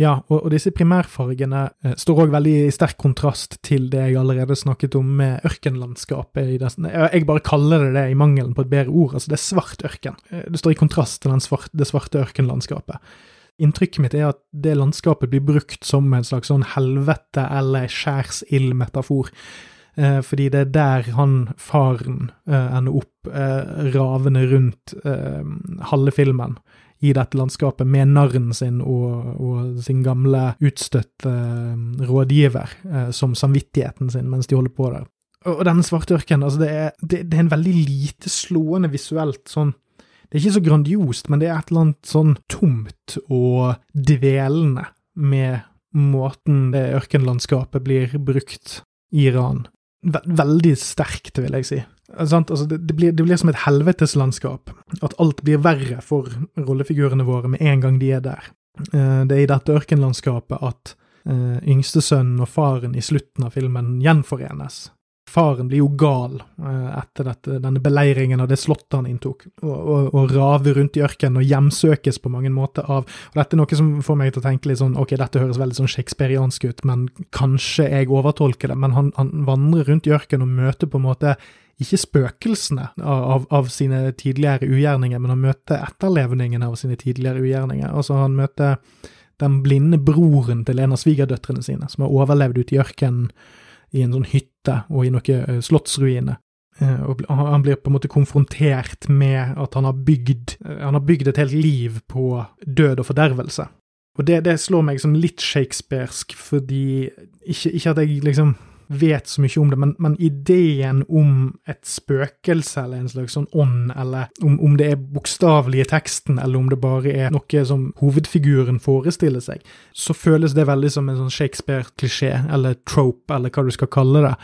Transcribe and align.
Ja, 0.00 0.16
og, 0.26 0.40
og 0.40 0.50
disse 0.50 0.72
primærfargene 0.74 1.60
eh, 1.86 1.92
står 2.00 2.24
òg 2.24 2.32
veldig 2.34 2.54
i 2.64 2.72
sterk 2.74 2.96
kontrast 2.98 3.60
til 3.62 3.86
det 3.92 4.00
jeg 4.08 4.16
allerede 4.18 4.56
snakket 4.58 4.96
om 4.98 5.12
med 5.20 5.44
ørkenlandskapet. 5.46 6.50
Jeg 6.50 7.26
bare 7.28 7.44
kaller 7.46 7.86
det 7.86 7.92
det 7.94 8.08
i 8.10 8.16
mangelen 8.18 8.56
på 8.56 8.64
et 8.64 8.72
bedre 8.72 8.90
ord. 8.90 9.14
altså 9.14 9.30
Det 9.30 9.38
er 9.38 9.44
svart 9.44 9.86
ørken. 9.86 10.18
Eh, 10.30 10.48
det 10.50 10.62
står 10.62 10.74
i 10.74 10.80
kontrast 10.80 11.22
til 11.22 11.38
svart, 11.44 11.70
det 11.70 11.86
svarte 11.86 12.24
ørkenlandskapet. 12.24 13.14
Inntrykket 13.62 14.02
mitt 14.02 14.16
er 14.18 14.32
at 14.32 14.40
det 14.50 14.74
landskapet 14.74 15.30
blir 15.30 15.44
brukt 15.46 15.86
som 15.86 16.10
en 16.10 16.26
slags 16.26 16.50
sånn 16.50 16.66
helvete- 16.74 17.46
eller 17.54 17.86
skjærsild-metafor. 17.86 19.30
Eh, 19.96 20.20
fordi 20.26 20.48
det 20.50 20.60
er 20.60 20.72
der 20.74 21.10
han, 21.14 21.54
faren, 21.54 22.32
eh, 22.50 22.76
ender 22.76 22.98
opp 22.98 23.30
eh, 23.30 23.92
ravende 23.94 24.42
rundt 24.50 24.94
halve 25.86 26.10
filmen 26.10 26.58
i 27.04 27.12
dette 27.16 27.38
landskapet 27.38 27.88
med 27.88 28.12
narren 28.14 28.52
sin 28.56 28.80
og, 28.80 29.34
og 29.36 29.82
sin 29.84 30.02
gamle 30.04 30.54
utstøtte 30.64 31.30
uh, 31.30 32.04
rådgiver 32.08 32.76
uh, 32.88 33.10
som 33.14 33.36
samvittigheten 33.38 34.12
sin 34.14 34.30
mens 34.32 34.48
de 34.48 34.58
holder 34.58 34.74
på 34.74 34.90
der. 34.94 35.06
Og 35.50 35.60
denne 35.68 35.84
svarte 35.84 36.16
ørkenen, 36.16 36.46
altså 36.46 36.62
det 36.62 36.70
er, 36.72 36.92
det, 37.02 37.24
det 37.28 37.36
er 37.36 37.44
en 37.44 37.52
veldig 37.52 37.74
lite 37.76 38.32
slående 38.32 38.88
visuelt 38.92 39.42
sånn 39.50 39.74
Det 40.00 40.38
er 40.38 40.40
ikke 40.40 40.56
så 40.56 40.64
grandiost, 40.64 41.28
men 41.28 41.42
det 41.42 41.50
er 41.50 41.58
et 41.58 41.70
eller 41.70 41.84
annet 41.84 42.08
sånn 42.08 42.32
tomt 42.50 43.18
og 43.28 43.76
dvelende 43.92 44.88
med 45.14 45.60
måten 45.94 46.72
det 46.72 46.88
ørkenlandskapet 46.96 47.84
blir 47.84 48.16
brukt 48.18 48.80
i 49.14 49.28
Iran. 49.28 49.66
Veldig 50.02 50.72
sterkt, 50.80 51.38
vil 51.38 51.54
jeg 51.60 51.68
si. 51.68 51.78
Altså, 52.16 52.66
det, 52.66 52.78
det, 52.86 52.94
blir, 52.94 53.12
det, 53.12 53.24
blir, 53.24 53.36
som 53.36 53.50
et 53.52 53.62
helveteslandskap. 53.64 54.70
At 55.02 55.16
alt 55.22 55.42
blir 55.42 55.62
verre 55.64 56.00
for 56.04 56.30
rollefigurene 56.58 57.26
våre 57.26 57.50
med 57.52 57.62
en 57.62 57.82
gang 57.84 57.98
de 58.02 58.12
er 58.16 58.24
der. 58.24 58.50
Eh, 58.92 59.22
det 59.28 59.36
er 59.36 59.44
i 59.44 59.50
dette 59.50 59.74
ørkenlandskapet 59.74 60.62
at 60.62 60.94
uh, 61.28 61.58
yngstesønnen 61.62 62.42
og 62.42 62.50
faren 62.50 62.96
i 62.98 63.04
slutten 63.04 63.46
av 63.46 63.54
filmen 63.56 63.96
gjenforenes. 64.02 64.88
Faren 65.34 65.66
blir 65.70 65.80
jo 65.80 65.88
gal 65.98 66.36
uh, 66.38 66.90
etter 67.00 67.26
dette, 67.26 67.58
denne 67.62 67.82
beleiringen 67.82 68.42
av 68.44 68.50
det 68.50 68.58
slottet 68.60 68.94
han 68.94 69.08
inntok, 69.10 69.48
og, 69.64 69.74
og, 69.74 70.12
og 70.14 70.34
raver 70.34 70.78
rundt 70.78 70.98
i 70.98 71.02
ørkenen 71.02 71.40
og 71.40 71.48
hjemsøkes 71.48 72.20
på 72.22 72.30
mange 72.30 72.52
måter 72.54 72.86
av 72.86 73.02
og 73.04 73.38
Dette 73.38 73.56
er 73.56 73.60
noe 73.60 73.78
som 73.78 73.90
får 74.04 74.18
meg 74.20 74.32
til 74.32 74.42
å 74.42 74.46
tenke 74.46 74.70
litt 74.70 74.80
sånn 74.80 74.94
ok, 75.00 75.16
dette 75.18 75.42
høres 75.42 75.58
veldig 75.58 75.78
sånn 75.80 75.90
shakespeariansk 75.90 76.68
ut, 76.70 76.84
men 76.86 77.08
kanskje 77.34 77.88
jeg 77.90 78.10
overtolker 78.12 78.70
det. 78.70 78.78
Men 78.78 78.94
han, 78.94 79.10
han 79.18 79.32
vandrer 79.48 79.90
rundt 79.90 80.06
i 80.08 80.14
ørkenen 80.14 80.46
og 80.46 80.62
møter 80.62 80.90
på 80.90 81.00
en 81.00 81.06
måte 81.08 81.34
ikke 81.82 81.98
spøkelsene 81.98 82.86
av, 83.02 83.48
av, 83.50 83.68
sine 83.72 84.06
tidligere 84.18 84.68
ugjerninger, 84.70 85.18
men 85.18 85.34
han 85.34 85.42
møter 85.42 85.82
etterlevningene 85.82 86.68
av 86.70 86.78
sine 86.78 86.98
tidligere 87.00 87.42
ugjerninger. 87.42 87.90
Altså, 87.90 88.20
han 88.20 88.36
møter 88.38 88.78
den 89.42 89.58
blinde 89.64 89.98
broren 89.98 90.62
til 90.66 90.78
en 90.78 90.94
av 90.94 91.02
svigerdøtrene 91.02 91.64
sine, 91.66 91.90
som 91.90 92.06
har 92.06 92.14
overlevd 92.14 92.60
ute 92.62 92.76
i 92.76 92.82
ørkenen 92.82 93.32
i 93.94 94.04
en 94.04 94.14
sånn 94.14 94.28
hytte 94.30 94.53
og 94.72 95.06
i 95.06 95.12
noen 95.12 95.44
eh, 95.44 95.60
slottsruiner. 95.64 96.40
Eh, 96.82 97.02
og 97.06 97.22
han 97.28 97.62
blir 97.62 97.78
på 97.78 97.90
en 97.90 97.96
måte 97.96 98.10
konfrontert 98.10 99.08
med 99.08 99.54
at 99.60 99.74
han 99.78 99.86
har 99.86 99.96
bygd, 100.06 100.56
eh, 100.64 100.82
han 100.82 100.98
har 100.98 101.06
bygd 101.06 101.30
et 101.30 101.40
helt 101.42 101.54
liv 101.54 102.00
på 102.10 102.44
død 102.66 103.02
og 103.02 103.08
fordervelse. 103.12 103.68
Og 104.18 104.26
det, 104.26 104.44
det 104.46 104.60
slår 104.62 104.84
meg 104.86 105.00
som 105.02 105.14
litt 105.18 105.42
shakespearsk, 105.42 106.36
fordi 106.38 107.10
ikke, 107.42 107.70
ikke 107.74 107.90
at 107.90 108.02
jeg 108.02 108.22
liksom 108.26 108.54
vet 108.88 109.28
så 109.28 109.42
mye 109.42 109.60
om 109.60 109.70
det, 109.70 109.78
men, 109.80 109.94
men, 109.98 110.16
ideen 110.22 111.02
om 111.08 111.54
et 111.70 111.80
spøkelse 111.88 112.84
eller 112.84 113.02
en 113.02 113.10
slags 113.10 113.36
sånn 113.36 113.48
ånd, 113.52 113.92
eller 113.96 114.28
om, 114.44 114.58
om 114.64 114.76
det 114.80 114.90
er 114.92 115.00
bokstavelig 115.16 115.84
i 115.84 115.88
teksten, 115.94 116.38
eller 116.38 116.60
om 116.60 116.68
det 116.72 116.80
bare 116.82 117.14
er 117.14 117.34
noe 117.34 117.64
som 117.68 117.88
hovedfiguren 118.00 118.80
forestiller 118.82 119.44
seg, 119.44 119.64
så 119.92 120.16
føles 120.16 120.56
det 120.56 120.68
veldig 120.68 120.92
som 120.92 121.08
en 121.08 121.22
sånn 121.22 121.34
Shakespeare-klisjé, 121.34 122.32
eller 122.52 122.78
trope, 122.88 123.34
eller 123.34 123.52
hva 123.54 123.66
du 123.66 123.74
skal 123.74 123.92
kalle 123.92 124.24
det 124.28 124.36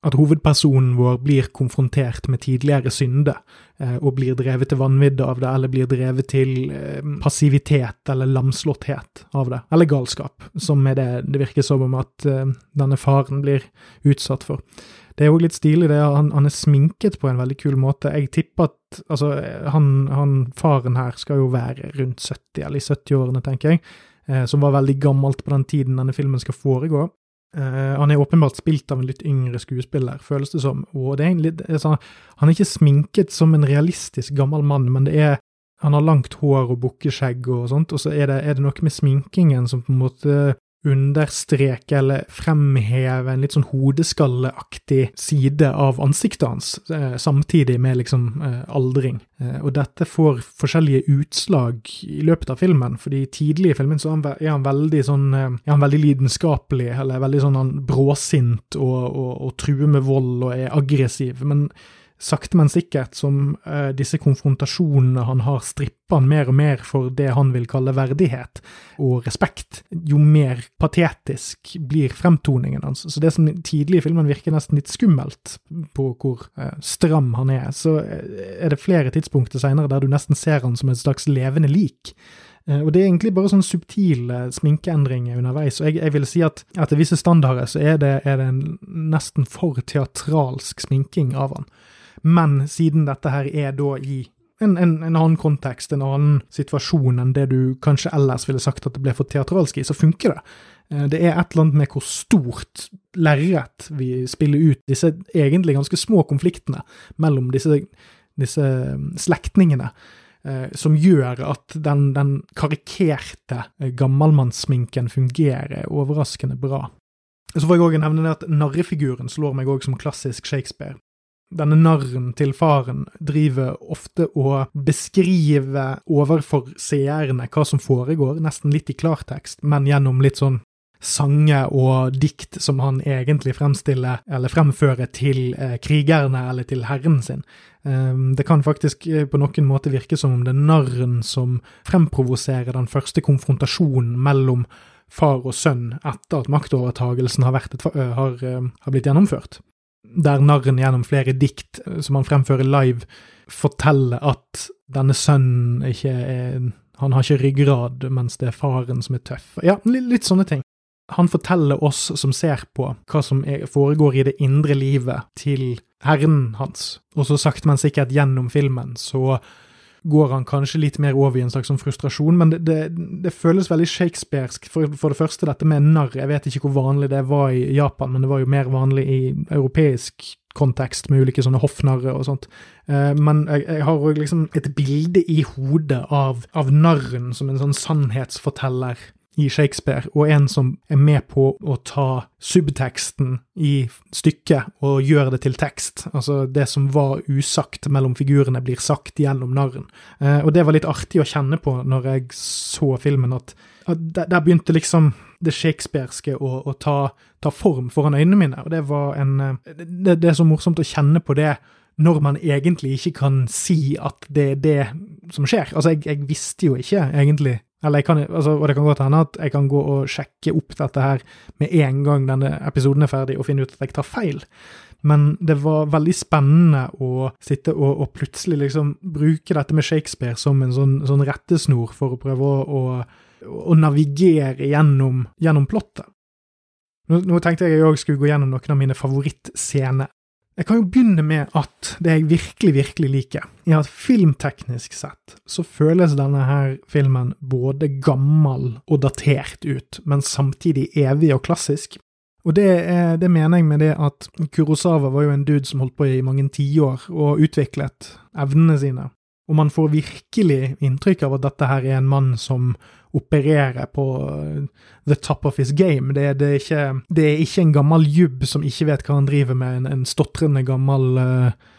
at 0.00 0.16
hovedpersonen 0.16 0.94
vår 0.96 1.18
blir 1.20 1.48
konfrontert 1.52 2.28
med 2.28 2.40
tidligere 2.40 2.90
synder, 2.92 3.42
eh, 3.80 3.98
og 4.00 4.14
blir 4.16 4.36
drevet 4.38 4.70
til 4.72 4.80
vanvidde 4.80 5.26
av 5.26 5.42
det, 5.42 5.48
eller 5.50 5.72
blir 5.72 5.90
drevet 5.90 6.30
til 6.32 6.70
eh, 6.72 7.02
passivitet 7.20 8.12
eller 8.12 8.30
lamslåtthet 8.30 9.26
av 9.36 9.52
det, 9.52 9.60
eller 9.70 9.90
galskap, 9.90 10.48
som 10.56 10.86
er 10.88 10.96
det 10.96 11.10
det 11.28 11.42
virker 11.44 11.66
som 11.66 11.84
om 11.84 11.98
at 12.00 12.26
eh, 12.28 12.48
denne 12.80 12.96
faren 13.00 13.44
blir 13.44 13.68
utsatt 14.08 14.46
for. 14.48 14.64
Det 15.18 15.26
er 15.26 15.34
jo 15.34 15.42
litt 15.42 15.58
stilig, 15.58 15.90
det. 15.90 16.00
Han, 16.00 16.30
han 16.32 16.48
er 16.48 16.54
sminket 16.54 17.20
på 17.20 17.28
en 17.28 17.36
veldig 17.36 17.58
kul 17.60 17.76
måte. 17.76 18.12
Jeg 18.16 18.30
tipper 18.32 18.70
at 18.70 19.02
altså, 19.12 19.34
han, 19.68 20.06
han 20.08 20.36
faren 20.56 20.96
her 20.96 21.18
skal 21.20 21.42
jo 21.42 21.50
være 21.52 21.90
rundt 21.98 22.24
70, 22.24 22.62
eller 22.64 22.80
i 22.80 22.86
70-årene, 22.86 23.42
tenker 23.44 23.74
jeg, 23.74 23.82
som 24.48 24.62
var 24.62 24.72
veldig 24.78 24.94
gammelt 25.02 25.42
på 25.44 25.52
den 25.52 25.66
tiden 25.68 25.98
denne 25.98 26.14
filmen 26.16 26.40
skal 26.40 26.56
foregå. 26.56 27.08
Uh, 27.56 27.96
han 27.98 28.12
er 28.12 28.20
åpenbart 28.22 28.60
spilt 28.60 28.92
av 28.94 29.00
en 29.00 29.08
litt 29.08 29.24
yngre 29.26 29.58
skuespiller, 29.58 30.20
føles 30.22 30.52
det 30.52 30.62
som. 30.62 30.84
Og 30.94 31.16
det 31.18 31.24
er 31.24 31.32
egentlig, 31.32 31.54
altså, 31.66 31.96
han 32.38 32.48
er 32.48 32.54
ikke 32.54 32.68
sminket 32.72 33.34
som 33.34 33.56
en 33.56 33.66
realistisk 33.66 34.36
gammel 34.38 34.62
mann, 34.62 34.90
men 34.92 35.08
det 35.08 35.16
er 35.18 35.40
Han 35.80 35.94
har 35.96 36.02
langt 36.04 36.34
hår 36.42 36.74
og 36.74 36.82
bukkeskjegg 36.82 37.46
og 37.48 37.70
sånt, 37.70 37.94
og 37.96 38.00
så 38.02 38.10
er 38.12 38.26
det, 38.28 38.34
er 38.44 38.52
det 38.52 38.60
noe 38.60 38.82
med 38.84 38.92
sminkingen 38.92 39.64
som 39.64 39.80
på 39.80 39.94
en 39.94 40.02
måte 40.02 40.34
understreke 40.86 41.98
eller 41.98 42.24
fremheve 42.32 43.34
en 43.34 43.42
litt 43.44 43.52
sånn 43.52 43.66
hodeskalleaktig 43.68 45.10
side 45.18 45.68
av 45.68 46.00
ansiktet 46.00 46.46
hans, 46.48 46.70
eh, 46.88 47.16
samtidig 47.20 47.76
med 47.80 47.98
liksom 48.00 48.42
eh, 48.46 48.62
aldring. 48.68 49.20
Eh, 49.40 49.58
og 49.60 49.74
dette 49.76 50.08
får 50.08 50.40
forskjellige 50.62 51.04
utslag 51.12 51.84
i 52.08 52.22
løpet 52.24 52.54
av 52.54 52.62
filmen, 52.64 52.96
fordi 53.00 53.26
tidlig 53.26 53.74
i 53.74 53.78
filmen 53.82 54.00
så 54.00 54.16
er 54.32 54.48
han 54.48 54.64
veldig 54.64 55.04
sånn 55.04 55.28
er 55.34 55.68
han 55.68 55.84
veldig 55.84 56.00
lidenskapelig, 56.00 56.90
eller 56.96 57.20
veldig 57.20 57.44
sånn 57.44 57.60
han 57.60 57.72
bråsint 57.86 58.80
og, 58.80 59.00
og, 59.10 59.32
og 59.46 59.56
truer 59.60 59.90
med 59.98 60.06
vold 60.08 60.48
og 60.48 60.54
er 60.56 60.72
aggressiv. 60.76 61.44
men 61.44 61.68
sakte, 62.20 62.56
men 62.56 62.68
sikkert, 62.68 63.14
som 63.16 63.54
uh, 63.66 63.90
disse 63.96 64.18
konfrontasjonene 64.20 65.24
han 65.24 65.40
har, 65.46 65.62
strippa 65.64 66.18
han 66.18 66.28
mer 66.28 66.50
og 66.50 66.56
mer 66.58 66.82
for 66.84 67.08
det 67.14 67.30
han 67.36 67.52
vil 67.54 67.66
kalle 67.70 67.94
verdighet 67.96 68.60
og 69.00 69.24
respekt, 69.26 69.82
jo 69.90 70.18
mer 70.20 70.60
patetisk 70.80 71.76
blir 71.88 72.12
fremtoningen 72.14 72.84
hans. 72.84 73.06
Så 73.08 73.22
det 73.22 73.32
som 73.36 73.48
tidlig 73.64 74.00
i 74.00 74.04
filmen 74.08 74.28
virker 74.28 74.54
nesten 74.54 74.78
litt 74.78 74.92
skummelt, 74.92 75.56
på 75.96 76.10
hvor 76.20 76.44
uh, 76.60 76.76
stram 76.84 77.32
han 77.38 77.54
er, 77.56 77.70
så 77.76 77.96
uh, 78.04 78.44
er 78.60 78.74
det 78.74 78.82
flere 78.82 79.12
tidspunkter 79.14 79.62
seinere 79.62 79.90
der 79.90 80.04
du 80.04 80.10
nesten 80.12 80.38
ser 80.38 80.60
han 80.66 80.76
som 80.76 80.92
et 80.92 81.00
slags 81.00 81.28
levende 81.30 81.72
lik. 81.72 82.14
Og 82.70 82.92
det 82.92 83.00
er 83.00 83.06
egentlig 83.08 83.32
bare 83.34 83.48
sånne 83.50 83.66
subtile 83.66 84.40
sminkeendringer 84.54 85.40
underveis. 85.40 85.80
Og 85.80 85.88
jeg, 85.88 85.96
jeg 86.04 86.12
vil 86.14 86.26
si 86.28 86.42
at 86.44 86.60
etter 86.78 87.00
visse 87.00 87.16
standarder 87.18 87.66
så 87.66 87.80
er 87.82 87.96
det, 87.98 88.12
er 88.28 88.36
det 88.38 88.46
en 88.46 88.60
nesten 89.10 89.48
for 89.48 89.80
teatralsk 89.90 90.84
sminking 90.84 91.32
av 91.34 91.56
han. 91.56 91.66
Men 92.22 92.60
siden 92.68 93.06
dette 93.08 93.32
her 93.32 93.48
er 93.48 93.72
da 93.76 93.96
i 93.98 94.22
en, 94.60 94.76
en, 94.76 95.02
en, 95.02 95.16
annen 95.16 95.38
kontekst, 95.40 95.92
en 95.92 96.04
annen 96.04 96.40
situasjon 96.52 97.20
enn 97.22 97.32
det 97.36 97.46
du 97.52 97.76
kanskje 97.80 98.12
ellers 98.16 98.44
ville 98.48 98.60
sagt 98.60 98.86
at 98.86 98.96
det 98.96 99.02
ble 99.04 99.14
for 99.16 99.28
teatralsk 99.28 99.80
i, 99.80 99.86
så 99.88 99.96
funker 99.96 100.36
det. 100.36 100.42
Eh, 100.92 101.06
det 101.12 101.22
er 101.22 101.32
et 101.32 101.54
eller 101.54 101.66
annet 101.66 101.80
med 101.80 101.94
hvor 101.94 102.04
stort 102.04 102.88
lerret 103.16 103.88
vi 103.96 104.26
spiller 104.30 104.72
ut 104.72 104.82
disse 104.90 105.14
egentlig 105.32 105.78
ganske 105.78 105.96
små 105.96 106.26
konfliktene 106.28 106.84
mellom 107.22 107.48
disse, 107.54 107.82
disse 108.40 108.66
mm, 108.66 109.14
slektningene. 109.18 109.92
eh, 110.44 110.68
som 110.72 110.94
gjør 110.96 111.42
at 111.44 111.74
den, 111.74 112.14
den 112.16 112.42
karikerte 112.56 113.64
eh, 113.80 113.90
gammelmannssminken 113.92 115.08
fungerer 115.12 115.88
overraskende 115.88 116.56
bra. 116.56 116.86
Så 117.52 117.66
får 117.66 117.76
jeg 117.76 117.84
òg 117.84 117.96
nevne 118.00 118.24
det 118.24 118.36
at 118.38 118.48
narrefiguren 118.48 119.28
slår 119.28 119.56
meg 119.58 119.68
òg 119.68 119.84
som 119.84 119.98
klassisk 119.98 120.46
Shakespeare. 120.46 120.96
Denne 121.50 121.74
narren 121.74 122.30
til 122.38 122.52
faren 122.54 123.08
driver 123.18 123.74
ofte 123.90 124.28
å 124.38 124.66
beskrive 124.70 125.86
overfor 126.06 126.68
seerne 126.78 127.48
hva 127.50 127.64
som 127.66 127.82
foregår, 127.82 128.38
nesten 128.38 128.70
litt 128.70 128.92
i 128.92 128.94
klartekst, 128.94 129.64
men 129.66 129.88
gjennom 129.88 130.22
litt 130.22 130.38
sånn 130.38 130.60
sanger 131.00 131.72
og 131.72 132.18
dikt 132.20 132.60
som 132.60 132.80
han 132.84 133.00
egentlig 133.00 133.54
fremstiller 133.56 134.20
eller 134.28 134.52
fremfører 134.52 135.08
til 135.16 135.54
eh, 135.56 135.78
krigerne 135.82 136.44
eller 136.50 136.68
til 136.68 136.84
herren 136.86 137.18
sin. 137.24 137.42
Um, 137.82 138.34
det 138.36 138.44
kan 138.46 138.62
faktisk 138.62 139.06
eh, 139.08 139.24
på 139.24 139.40
noen 139.40 139.66
måte 139.66 139.90
virke 139.90 140.18
som 140.20 140.36
om 140.36 140.44
det 140.44 140.52
er 140.52 140.60
narren 140.60 141.22
som 141.24 141.58
fremprovoserer 141.88 142.76
den 142.76 142.90
første 142.92 143.24
konfrontasjonen 143.24 144.12
mellom 144.20 144.66
far 145.10 145.40
og 145.40 145.56
sønn 145.56 145.96
etter 146.04 146.44
at 146.44 146.52
maktovertagelsen 146.52 147.48
har, 147.48 147.56
et, 147.56 147.88
har, 147.96 148.36
har 148.44 148.92
blitt 148.92 149.08
gjennomført. 149.08 149.58
Der 150.02 150.40
narren 150.40 150.80
gjennom 150.80 151.04
flere 151.04 151.34
dikt 151.36 151.82
som 152.00 152.16
han 152.18 152.26
fremfører 152.26 152.66
live, 152.66 153.06
forteller 153.50 154.22
at 154.24 154.68
denne 154.90 155.14
sønnen 155.16 155.84
ikke 155.86 156.12
er 156.12 156.70
Han 157.00 157.14
har 157.16 157.24
ikke 157.24 157.40
ryggrad, 157.40 158.02
mens 158.12 158.36
det 158.36 158.50
er 158.50 158.52
faren 158.52 158.98
som 159.00 159.14
er 159.16 159.22
tøff. 159.24 159.54
Ja, 159.64 159.78
litt, 159.88 160.26
sånne 160.28 160.44
ting. 160.44 160.60
Han 161.16 161.30
forteller 161.32 161.80
oss 161.82 162.10
som 162.20 162.34
ser 162.36 162.66
på, 162.76 162.90
hva 163.08 163.22
som 163.24 163.40
foregår 163.72 164.18
i 164.20 164.24
det 164.28 164.34
indre 164.44 164.76
livet 164.76 165.24
til 165.34 165.80
herren 166.04 166.54
hans, 166.58 167.00
og 167.16 167.24
så 167.24 167.38
sakte, 167.40 167.70
men 167.70 167.80
sikkert 167.80 168.12
gjennom 168.12 168.50
filmen 168.52 168.92
så 169.00 169.38
går 170.08 170.32
han 170.32 170.46
kanskje 170.48 170.80
litt 170.80 170.98
mer 171.02 171.16
over 171.18 171.38
i 171.38 171.44
en 171.44 171.52
slags 171.52 171.68
sånn 171.70 171.80
frustrasjon, 171.80 172.38
men 172.40 172.52
det, 172.54 172.62
det, 172.68 172.78
det 173.24 173.32
føles 173.34 173.70
veldig 173.70 173.88
shakespearsk. 173.90 174.70
For, 174.72 174.88
for, 174.96 175.12
det 175.12 175.20
første, 175.20 175.48
dette 175.48 175.68
med 175.68 175.90
narr. 175.92 176.14
Jeg 176.16 176.30
vet 176.30 176.48
ikke 176.48 176.64
hvor 176.66 176.76
vanlig 176.90 177.10
det 177.12 177.22
var 177.28 177.52
i 177.52 177.66
Japan, 177.76 178.14
men 178.14 178.24
det 178.24 178.30
var 178.32 178.42
jo 178.42 178.50
mer 178.50 178.70
vanlig 178.72 179.06
i 179.06 179.20
europeisk 179.50 180.34
kontekst, 180.56 181.10
med 181.10 181.22
ulike 181.22 181.44
sånne 181.44 181.60
hoffnarre 181.62 182.14
og 182.16 182.24
sånt. 182.26 182.48
Eh, 182.90 183.12
men 183.18 183.44
jeg, 183.46 183.66
jeg 183.68 183.86
har 183.86 184.02
òg 184.08 184.18
liksom 184.18 184.48
et 184.58 184.70
bilde 184.74 185.22
i 185.30 185.44
hodet 185.46 186.02
av, 186.10 186.44
av 186.58 186.72
narren 186.74 187.30
som 187.36 187.52
en 187.52 187.60
sånn 187.60 187.76
sannhetsforteller 187.76 188.98
i 189.38 189.46
Shakespeare, 189.48 190.08
og 190.14 190.30
en 190.30 190.48
som 190.50 190.72
er 190.90 190.98
med 190.98 191.28
på 191.30 191.52
å 191.54 191.76
ta 191.86 192.26
subteksten 192.42 193.36
i 193.62 193.74
stykket 194.14 194.82
og 194.86 195.06
gjøre 195.06 195.36
det 195.36 195.42
til 195.44 195.54
tekst. 195.58 196.08
Altså 196.10 196.42
det 196.50 196.66
som 196.68 196.88
var 196.94 197.22
usagt 197.30 197.86
mellom 197.92 198.16
figurene, 198.18 198.62
blir 198.64 198.82
sagt 198.82 199.22
gjennom 199.22 199.54
narren. 199.54 199.86
Eh, 200.18 200.42
og 200.42 200.52
det 200.56 200.66
var 200.66 200.74
litt 200.74 200.88
artig 200.88 201.22
å 201.22 201.28
kjenne 201.28 201.60
på 201.62 201.78
når 201.86 202.10
jeg 202.14 202.26
så 202.36 202.96
filmen, 203.00 203.36
at, 203.38 203.54
at 203.90 204.02
der 204.18 204.42
begynte 204.42 204.74
liksom 204.74 205.12
det 205.40 205.54
shakespearske 205.56 206.34
å, 206.36 206.52
å 206.66 206.74
ta, 206.76 207.12
ta, 207.40 207.54
form 207.54 207.88
foran 207.94 208.18
øynene 208.18 208.42
mine, 208.42 208.64
og 208.64 208.74
det 208.74 208.82
var 208.90 209.14
en 209.20 209.38
eh, 209.40 209.76
det, 209.78 210.18
det 210.20 210.34
er 210.34 210.40
så 210.40 210.48
morsomt 210.48 210.82
å 210.82 210.86
kjenne 210.86 211.22
på 211.22 211.38
det 211.38 211.54
når 212.00 212.20
man 212.24 212.36
egentlig 212.40 212.96
ikke 212.96 213.18
kan 213.22 213.42
si 213.52 213.94
at 214.00 214.24
det 214.32 214.44
er 214.50 214.60
det 214.64 214.84
som 215.34 215.46
skjer. 215.46 215.74
Altså, 215.76 215.92
jeg, 215.92 216.06
jeg 216.08 216.28
visste 216.28 216.70
jo 216.70 216.78
ikke 216.80 217.10
egentlig 217.12 217.58
eller 217.80 218.02
jeg 218.02 218.06
kan, 218.10 218.20
altså, 218.28 218.58
og 218.58 218.68
det 218.68 218.76
kan 218.76 218.84
godt 218.84 219.02
hende 219.04 219.22
at 219.24 219.38
jeg 219.40 219.52
kan 219.54 219.68
gå 219.70 219.80
og 219.94 220.10
sjekke 220.10 220.52
opp 220.52 220.76
dette 220.76 221.04
her 221.04 221.22
med 221.62 221.72
en 221.80 222.02
gang 222.04 222.26
denne 222.28 222.52
episoden 222.68 223.06
er 223.06 223.12
ferdig, 223.12 223.38
og 223.40 223.48
finne 223.48 223.64
ut 223.64 223.72
at 223.72 223.86
jeg 223.86 223.94
tar 223.96 224.06
feil. 224.06 224.42
Men 225.08 225.30
det 225.40 225.56
var 225.62 225.88
veldig 225.88 226.12
spennende 226.12 226.84
å 227.00 227.30
sitte 227.40 227.72
og, 227.72 228.02
og 228.04 228.12
plutselig 228.12 228.58
liksom 228.66 228.92
bruke 229.00 229.56
dette 229.56 229.76
med 229.76 229.86
Shakespeare 229.86 230.36
som 230.36 230.60
en 230.60 230.74
sånn, 230.76 230.98
sånn 231.08 231.24
rettesnor 231.24 231.94
for 231.96 232.16
å 232.16 232.20
prøve 232.20 232.44
å, 232.44 232.60
å, 232.68 233.48
å 233.48 233.78
navigere 233.80 234.68
gjennom, 234.68 235.24
gjennom 235.40 235.68
plottet. 235.70 236.04
Nå, 237.10 237.24
nå, 237.26 237.40
tenkte 237.42 237.66
jeg 237.66 237.80
jeg 237.80 237.88
òg 237.88 237.96
skulle 237.98 238.20
gå 238.20 238.28
gjennom 238.28 238.52
noen 238.52 238.74
av 238.74 238.78
mine 238.78 238.94
favorittscener 238.94 240.12
jeg 240.58 240.66
kan 240.66 240.80
jo 240.80 240.88
begynne 240.92 241.22
med 241.24 241.52
at 241.56 241.94
det 242.04 242.16
jeg 242.16 242.28
virkelig, 242.30 242.72
virkelig 242.74 243.10
liker, 243.10 243.46
er 243.66 243.78
at 243.78 243.88
filmteknisk 243.88 244.92
sett 244.96 245.36
så 245.48 245.64
føles 245.64 246.16
denne 246.18 246.42
her 246.44 246.74
filmen 246.90 247.32
både 247.40 247.88
gammel 248.02 248.74
og 248.86 249.02
datert 249.06 249.64
ut, 249.64 250.00
men 250.04 250.24
samtidig 250.26 250.90
evig 250.98 251.32
og 251.34 251.44
klassisk. 251.46 251.96
Og 252.44 252.56
det, 252.56 252.68
det 253.20 253.30
mener 253.30 253.60
jeg 253.60 253.68
med 253.68 253.82
det 253.84 253.94
at 254.00 254.28
Kurosawa 254.52 255.10
var 255.12 255.26
jo 255.26 255.32
en 255.34 255.44
dude 255.44 255.68
som 255.68 255.82
holdt 255.84 255.96
på 255.96 256.08
i 256.08 256.20
mange 256.24 256.48
tiår 256.48 257.08
og 257.12 257.42
utviklet 257.44 258.14
evnene 258.32 258.78
sine. 258.80 259.10
Og 259.50 259.58
man 259.58 259.72
får 259.74 259.90
virkelig 259.92 260.76
inntrykk 260.78 261.26
av 261.26 261.36
at 261.36 261.44
dette 261.48 261.68
her 261.68 261.86
er 261.88 261.98
en 261.98 262.10
mann 262.10 262.36
som 262.38 262.76
opererer 263.16 263.88
på 263.90 264.04
uh, 264.22 264.86
the 265.10 265.16
top 265.18 265.44
of 265.48 265.58
his 265.58 265.72
game. 265.74 266.14
Det, 266.14 266.28
det, 266.38 266.46
er, 266.46 266.60
ikke, 266.60 266.84
det 267.10 267.26
er, 267.26 267.42
ikke, 267.42 267.64
en 267.64 267.74
gammel 267.74 268.06
jubb 268.06 268.46
som 268.46 268.62
ikke 268.62 268.86
vet 268.92 269.02
hva 269.06 269.18
han 269.18 269.26
driver 269.26 269.58
med, 269.58 269.80
en, 269.80 269.90
en 269.90 270.06
stotrende 270.06 270.62
gammel 270.68 271.18
uh, 271.18 271.74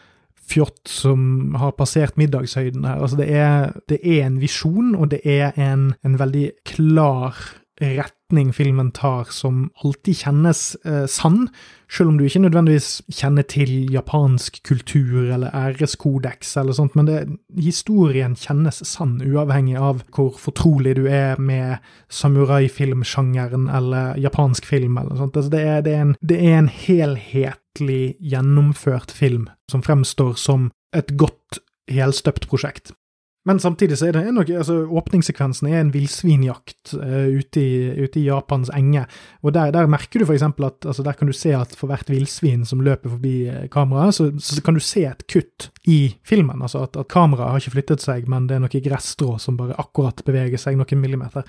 fjott 0.51 0.91
som 0.91 1.55
har 1.55 1.71
passert 1.79 2.19
middagshøyden 2.19 2.84
her. 2.84 2.99
Altså, 2.99 3.21
det 3.21 3.29
er, 3.31 3.71
det 3.88 4.01
er 4.03 4.25
en 4.25 4.41
visjon, 4.41 4.91
og 4.99 5.13
det 5.13 5.21
er 5.23 5.55
en, 5.55 5.93
en 6.03 6.19
veldig 6.19 6.49
klar 6.67 7.39
retning 7.81 8.51
filmen 8.53 8.91
tar 8.95 9.31
som 9.33 9.69
alltid 9.83 10.21
kjennes 10.23 10.75
eh, 10.85 11.05
sann, 11.09 11.49
selv 11.91 12.11
om 12.11 12.17
du 12.19 12.25
ikke 12.25 12.43
nødvendigvis 12.45 13.01
kjenner 13.11 13.43
til 13.49 13.91
japansk 13.91 14.61
kultur 14.67 15.31
eller 15.33 15.51
æreskodeks 15.55 16.53
eller 16.61 16.77
sånt, 16.77 16.95
men 16.95 17.09
det, 17.09 17.17
historien 17.59 18.37
kjennes 18.39 18.81
sann, 18.87 19.17
uavhengig 19.25 19.75
av 19.79 20.03
hvor 20.15 20.37
fortrolig 20.39 20.95
du 20.99 21.07
er 21.11 21.41
med 21.41 21.81
samuraifilmsjangeren 22.09 23.67
eller 23.69 24.15
japansk 24.21 24.69
film 24.69 25.01
eller 25.01 25.19
sånt. 25.19 25.35
Altså, 25.35 25.51
det, 25.51 25.65
er, 25.65 25.81
det, 25.81 25.95
er 25.97 26.05
en, 26.05 26.15
det 26.21 26.39
er 26.39 26.61
en 26.61 26.71
helhetlig 26.71 28.15
gjennomført 28.19 29.11
film 29.11 29.49
som 29.71 29.83
fremstår 29.83 30.37
som 30.39 30.71
et 30.95 31.15
godt 31.19 31.61
helstøpt 31.91 32.47
prosjekt. 32.51 32.93
Men 33.49 33.58
samtidig 33.60 33.97
så 33.97 34.08
er 34.08 34.13
det 34.19 34.21
noe, 34.36 34.45
altså 34.45 34.75
åpningssekvensen 34.86 35.71
er 35.71 35.80
en 35.80 35.89
villsvinjakt 35.93 36.91
uh, 36.93 37.39
ute, 37.39 37.63
ute, 37.97 38.19
i 38.21 38.27
Japans 38.27 38.69
enge. 38.77 39.08
Og 39.41 39.56
der, 39.56 39.71
der 39.73 39.89
merker 39.89 40.21
du 40.21 40.27
f.eks. 40.27 40.45
at 40.45 40.86
altså 40.86 41.06
der 41.08 41.17
kan 41.17 41.32
du 41.32 41.34
se 41.34 41.56
at 41.58 41.73
for 41.77 41.89
hvert 41.89 42.12
villsvin 42.12 42.67
som 42.69 42.84
løper 42.86 43.15
forbi 43.15 43.36
uh, 43.49 43.65
kameraet, 43.73 44.19
så, 44.19 44.30
så, 44.38 44.62
kan 44.62 44.77
du 44.77 44.84
se 44.86 45.08
et 45.10 45.25
kutt 45.25 45.71
i 45.89 46.13
filmen. 46.27 46.62
Altså 46.62 46.84
at, 46.86 47.01
at 47.01 47.10
kameraet 47.10 47.56
har 47.56 47.63
ikke 47.63 47.77
flyttet 47.80 48.06
seg, 48.06 48.30
men 48.30 48.45
det 48.45 48.60
er 48.60 48.65
noe 48.65 48.86
gressstrå 48.86 49.39
som 49.41 49.58
bare 49.58 49.80
akkurat 49.82 50.21
beveger 50.27 50.62
seg 50.62 50.77
noen 50.77 51.01
millimeter. 51.01 51.47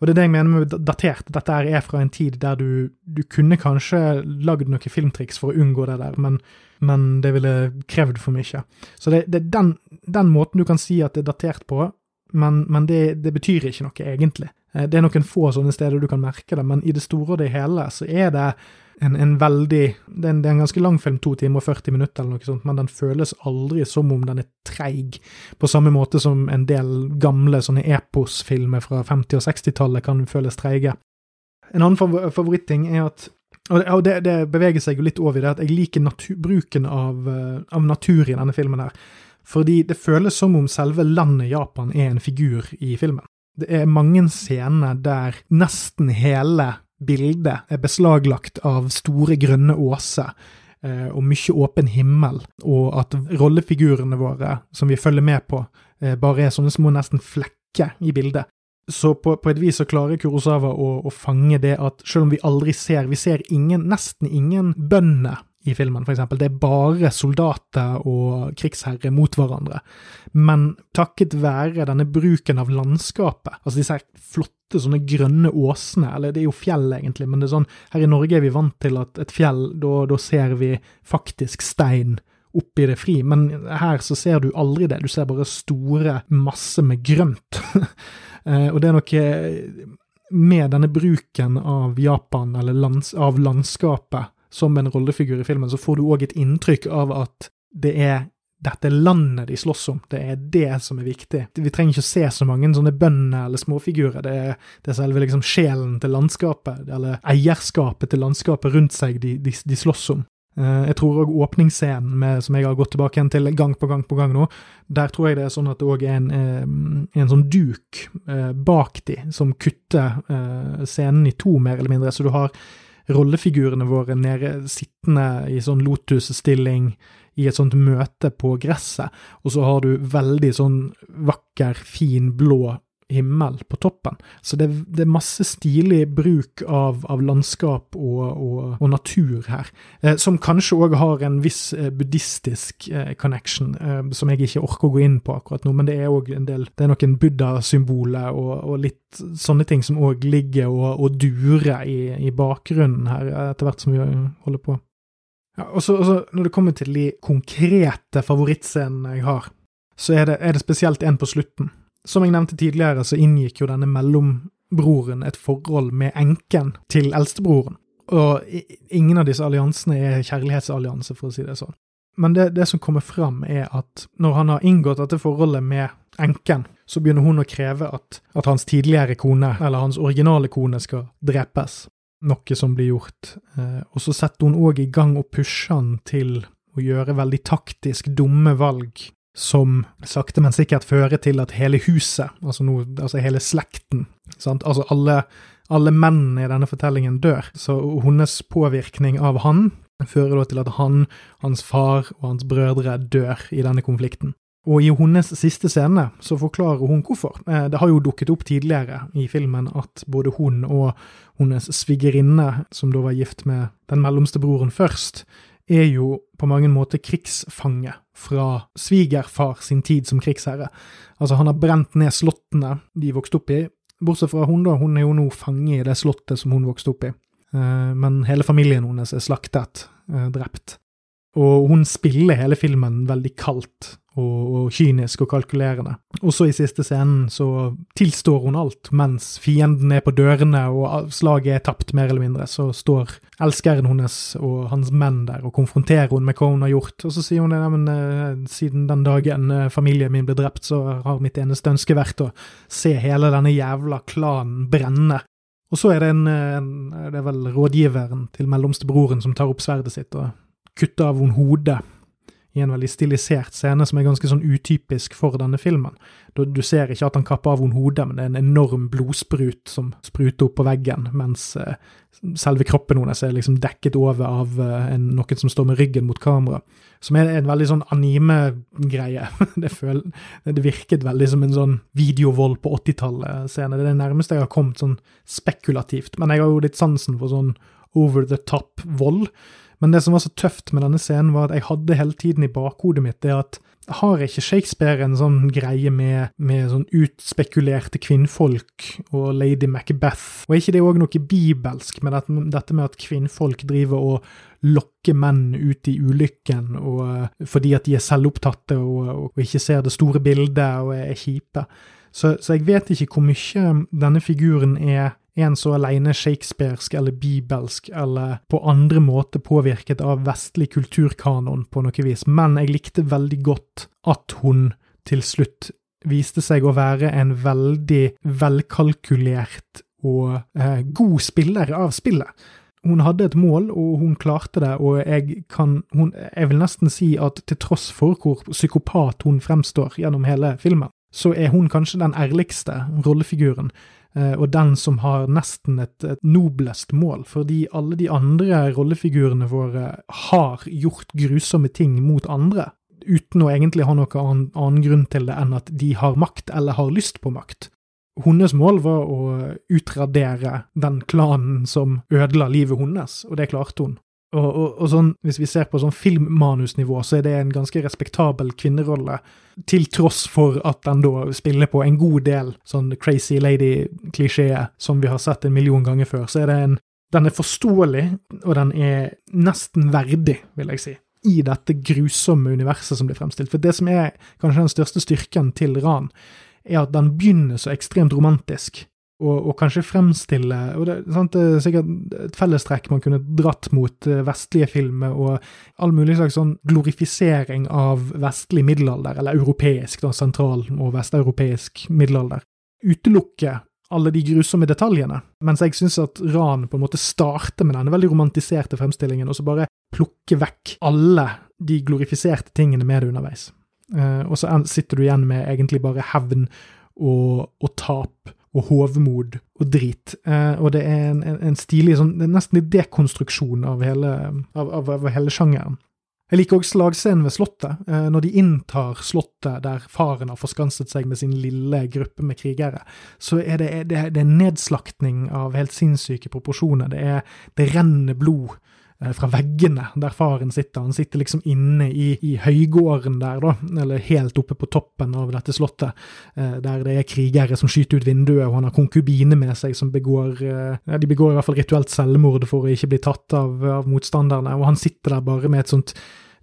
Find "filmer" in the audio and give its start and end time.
394.72-395.14